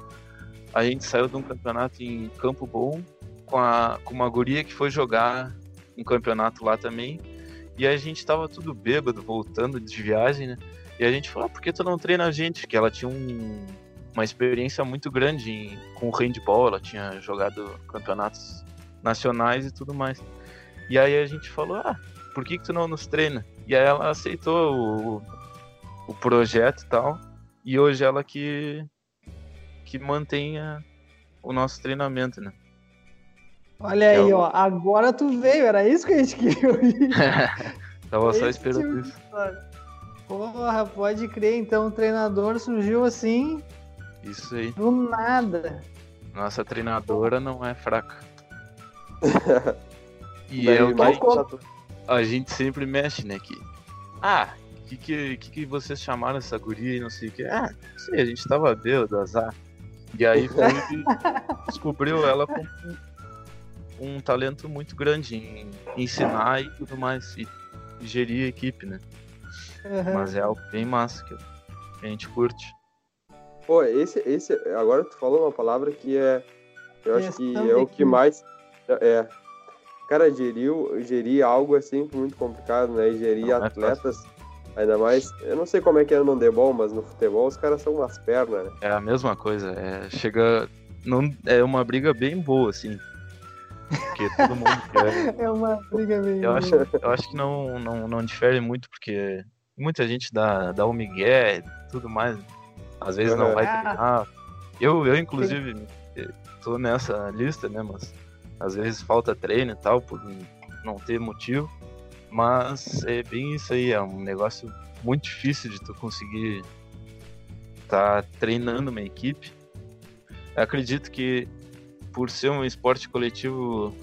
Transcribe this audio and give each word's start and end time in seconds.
a 0.75 0.85
gente 0.85 1.05
saiu 1.05 1.29
de 1.29 1.37
um 1.37 1.43
campeonato 1.43 2.03
em 2.03 2.29
Campo 2.39 2.67
Bom 2.67 3.03
com, 3.47 3.59
a, 3.59 3.99
com 4.05 4.15
uma 4.15 4.29
guria 4.29 4.63
que 4.63 4.73
foi 4.73 4.91
jogar 4.91 5.53
um 5.97 6.05
campeonato 6.05 6.65
lá 6.65 6.77
também. 6.77 7.21
E 7.79 7.87
a 7.87 7.97
gente 7.97 8.27
tava 8.27 8.49
tudo 8.49 8.75
bêbado, 8.75 9.23
voltando 9.23 9.81
de 9.81 10.03
viagem, 10.03 10.49
né? 10.49 10.57
E 10.99 11.05
a 11.05 11.11
gente 11.13 11.31
falou, 11.31 11.47
ah, 11.47 11.49
por 11.51 11.61
que 11.63 11.73
tu 11.73 11.85
não 11.85 11.97
treina 11.97 12.27
a 12.27 12.31
gente? 12.33 12.67
Que 12.67 12.77
ela 12.77 12.91
tinha 12.91 13.09
um- 13.09 13.65
uma 14.13 14.25
experiência 14.25 14.85
muito 14.85 15.11
grande 15.13 15.51
em- 15.51 15.79
com 15.95 16.09
o 16.09 16.11
handball, 16.11 16.67
ela 16.67 16.81
tinha 16.81 17.21
jogado 17.21 17.79
campeonatos 17.89 18.65
nacionais 19.03 19.65
e 19.65 19.71
tudo 19.73 19.95
mais. 19.95 20.21
E 20.91 20.99
aí 20.99 21.17
a 21.23 21.27
gente 21.27 21.49
falou, 21.49 21.77
ah, 21.77 21.97
por 22.35 22.45
que, 22.45 22.59
que 22.59 22.65
tu 22.65 22.73
não 22.73 22.89
nos 22.89 23.07
treina? 23.07 23.47
E 23.67 23.77
aí 23.77 23.85
ela 23.85 24.11
aceitou 24.11 24.75
o, 24.75 25.23
o 26.09 26.15
projeto 26.15 26.83
e 26.83 26.87
tal. 26.87 27.21
E 27.65 27.79
hoje 27.79 28.03
ela 28.03 28.25
que, 28.25 28.85
que 29.85 29.99
mantém 30.01 30.57
o 31.43 31.53
nosso 31.53 31.81
treinamento, 31.81 32.41
né? 32.41 32.53
Olha 33.81 34.11
aí, 34.11 34.31
Eu- 34.31 34.39
ó. 34.39 34.51
Agora 34.53 35.13
tu 35.13 35.29
veio, 35.41 35.65
era 35.67 35.87
isso 35.89 36.07
que 36.07 36.13
a 36.13 36.19
gente 36.19 36.37
queria 36.37 36.71
ouvir. 36.71 37.09
Tava 38.11 38.33
só 38.33 38.49
esperando 38.49 39.03
tipo 39.05 39.09
isso. 39.09 39.21
Porra, 40.27 40.85
pode 40.87 41.29
crer. 41.29 41.57
Então 41.57 41.87
o 41.87 41.91
treinador 41.91 42.59
surgiu 42.59 43.05
assim, 43.05 43.63
Isso 44.25 44.55
aí. 44.55 44.73
do 44.73 44.91
nada. 44.91 45.81
Nossa 46.35 46.65
treinadora 46.65 47.39
não 47.41 47.65
é 47.65 47.75
fraca. 47.75 48.17
E 50.51 50.65
Daí, 50.65 50.79
é 50.79 50.83
o 50.83 50.89
que 50.89 50.95
mas- 50.95 51.19
qual- 51.19 51.47
a 52.07 52.23
gente 52.23 52.51
sempre 52.55 52.87
mexe, 52.87 53.27
né? 53.27 53.39
Que, 53.39 53.55
ah, 54.23 54.49
que, 54.87 54.97
que, 54.97 55.37
que, 55.37 55.51
que 55.51 55.67
vocês 55.67 56.01
chamaram 56.01 56.39
essa 56.39 56.57
guria 56.57 56.97
e 56.97 57.01
não 57.01 57.11
sei 57.11 57.29
o 57.29 57.33
que? 57.33 57.45
Ah, 57.45 57.69
não 57.93 57.99
sei, 57.99 58.23
a 58.23 58.25
gente 58.25 58.49
tava 58.49 58.75
bêbado, 58.75 59.19
azar. 59.19 59.55
E 60.19 60.25
aí 60.25 60.49
foi 60.49 60.65
e 60.65 61.05
descobriu 61.67 62.27
ela 62.27 62.47
com 62.47 62.65
um 64.01 64.21
talento 64.21 64.69
muito 64.69 64.95
grande 64.97 65.37
em 65.37 65.71
ensinar 65.97 66.63
e 66.63 66.71
tudo 66.71 66.97
mais. 66.97 67.37
E 67.37 67.47
gerir 68.01 68.47
a 68.47 68.49
equipe, 68.49 68.87
né? 68.87 69.01
Aham. 69.85 70.15
Mas 70.15 70.35
é 70.35 70.41
algo 70.41 70.61
bem 70.71 70.85
massa 70.85 71.25
que 71.25 71.35
a 72.07 72.09
gente 72.09 72.29
curte. 72.29 72.65
Pô, 73.67 73.83
esse, 73.83 74.21
esse, 74.21 74.55
agora 74.75 75.05
tu 75.05 75.19
falou 75.19 75.43
uma 75.43 75.53
palavra 75.53 75.91
que 75.91 76.17
é, 76.17 76.43
eu 77.05 77.17
acho 77.17 77.33
que 77.33 77.55
é 77.55 77.77
o 77.77 77.87
que 77.87 78.03
mais, 78.03 78.43
é, 78.89 79.27
cara, 80.09 80.31
gerir, 80.31 80.73
gerir 81.01 81.45
algo 81.45 81.77
é 81.77 81.81
sempre 81.83 82.17
muito 82.17 82.35
complicado, 82.35 82.93
né, 82.95 83.11
e 83.11 83.19
gerir 83.19 83.49
Não 83.49 83.63
é 83.63 83.67
atletas, 83.67 84.25
ainda 84.75 84.97
mais, 84.97 85.31
eu 85.43 85.55
não 85.55 85.67
sei 85.67 85.83
como 85.83 85.99
é 85.99 86.05
que 86.07 86.15
é 86.15 86.19
no 86.19 86.33
handebol, 86.33 86.73
mas 86.73 86.95
no 86.95 87.03
futebol 87.03 87.47
os 87.47 87.59
caras 87.59 87.83
são 87.83 87.97
umas 87.97 88.17
pernas, 88.17 88.65
né, 88.65 88.73
É 88.81 88.91
a 88.91 89.03
mesma 89.03 89.37
coisa. 89.37 89.73
É, 89.73 90.09
chega. 90.09 90.67
Não, 91.05 91.31
é 91.45 91.63
uma 91.63 91.85
briga 91.85 92.15
bem 92.15 92.41
boa, 92.41 92.71
assim. 92.71 92.99
Porque 93.89 94.29
todo 94.37 94.55
mundo 94.57 94.83
quer. 94.93 95.35
É 95.39 95.51
uma 95.51 95.77
briga 95.91 96.21
meio. 96.21 96.43
Eu 96.45 96.57
acho, 96.57 96.75
eu 96.75 97.11
acho 97.11 97.29
que 97.31 97.37
não, 97.37 97.79
não, 97.79 98.07
não 98.09 98.23
difere 98.23 98.61
muito, 98.61 98.89
porque 98.91 99.45
muita 99.77 100.07
gente 100.07 100.33
dá, 100.33 100.73
dá 100.73 100.85
o 100.87 100.93
migué 100.93 101.59
e 101.59 101.91
tudo 101.91 102.09
mais. 102.09 102.39
Às 103.01 103.17
vezes 103.17 103.37
não 103.37 103.55
vai 103.55 103.65
Ah. 103.67 103.73
treinar. 103.79 104.27
Eu, 104.81 105.07
eu 105.07 105.17
inclusive, 105.17 105.87
eh, 106.17 106.29
tô 106.63 106.79
nessa 106.79 107.31
lista, 107.31 107.69
né? 107.69 107.83
Mas 107.83 108.13
às 108.61 108.75
vezes 108.75 109.01
falta 109.03 109.35
treino 109.35 109.73
e 109.73 109.77
tal, 109.77 110.01
por 110.01 110.21
não 110.85 110.97
ter 110.97 111.19
motivo. 111.19 111.71
Mas 112.31 113.05
é 113.05 113.23
bem 113.23 113.55
isso 113.55 113.73
aí, 113.73 113.93
é 113.93 114.01
um 114.03 114.21
negócio 114.21 114.71
muito 115.03 115.23
difícil 115.25 115.71
de 115.71 115.81
tu 115.81 115.95
conseguir 115.95 116.63
estar 117.83 118.23
treinando 118.39 118.91
uma 118.91 119.01
equipe. 119.01 119.53
Eu 120.55 120.63
acredito 120.63 121.11
que 121.11 121.49
por 122.19 122.31
ser 122.31 122.51
um 122.51 122.65
esporte 122.65 123.09
coletivo 123.09 123.95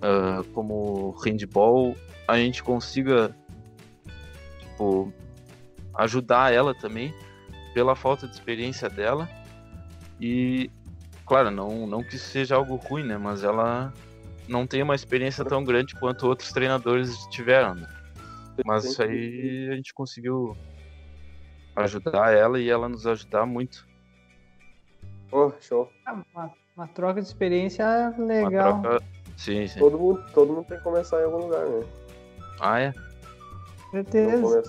ah, 0.00 0.42
como 0.54 1.10
handball, 1.22 1.94
a 2.26 2.38
gente 2.38 2.62
consiga 2.62 3.36
tipo, 4.58 5.12
ajudar 5.96 6.50
ela 6.50 6.74
também 6.74 7.12
pela 7.74 7.94
falta 7.94 8.26
de 8.26 8.32
experiência 8.32 8.88
dela. 8.88 9.28
E, 10.18 10.70
claro, 11.26 11.50
não, 11.50 11.86
não 11.86 12.02
que 12.02 12.18
seja 12.18 12.56
algo 12.56 12.76
ruim, 12.76 13.04
né? 13.04 13.18
Mas 13.18 13.44
ela 13.44 13.92
não 14.48 14.66
tem 14.66 14.82
uma 14.82 14.94
experiência 14.94 15.44
tão 15.44 15.62
grande 15.62 15.94
quanto 15.94 16.26
outros 16.26 16.52
treinadores 16.52 17.18
tiveram. 17.26 17.74
Né? 17.74 17.86
Mas 18.64 18.86
isso 18.86 19.02
aí 19.02 19.68
a 19.70 19.76
gente 19.76 19.92
conseguiu 19.92 20.56
ajudar 21.76 22.32
ela 22.32 22.58
e 22.58 22.70
ela 22.70 22.88
nos 22.88 23.06
ajudar 23.06 23.44
muito. 23.44 23.87
Pô, 25.30 25.52
show, 25.60 25.90
Uma, 26.34 26.50
uma 26.76 26.86
troca 26.88 27.20
de 27.20 27.26
experiência 27.28 27.84
Uma 28.16 28.26
legal. 28.26 28.80
troca- 28.82 29.02
Sim, 29.36 29.66
sim. 29.68 29.78
todo 29.78 29.98
mundo, 29.98 30.24
todo 30.34 30.52
mundo 30.52 30.64
tem 30.66 30.78
que 30.78 30.84
começar 30.84 31.20
em 31.20 31.24
algum 31.24 31.44
lugar, 31.46 31.64
né, 31.66 31.84
Ah, 32.60 32.80
é? 32.80 32.92
Certeza. 33.90 34.62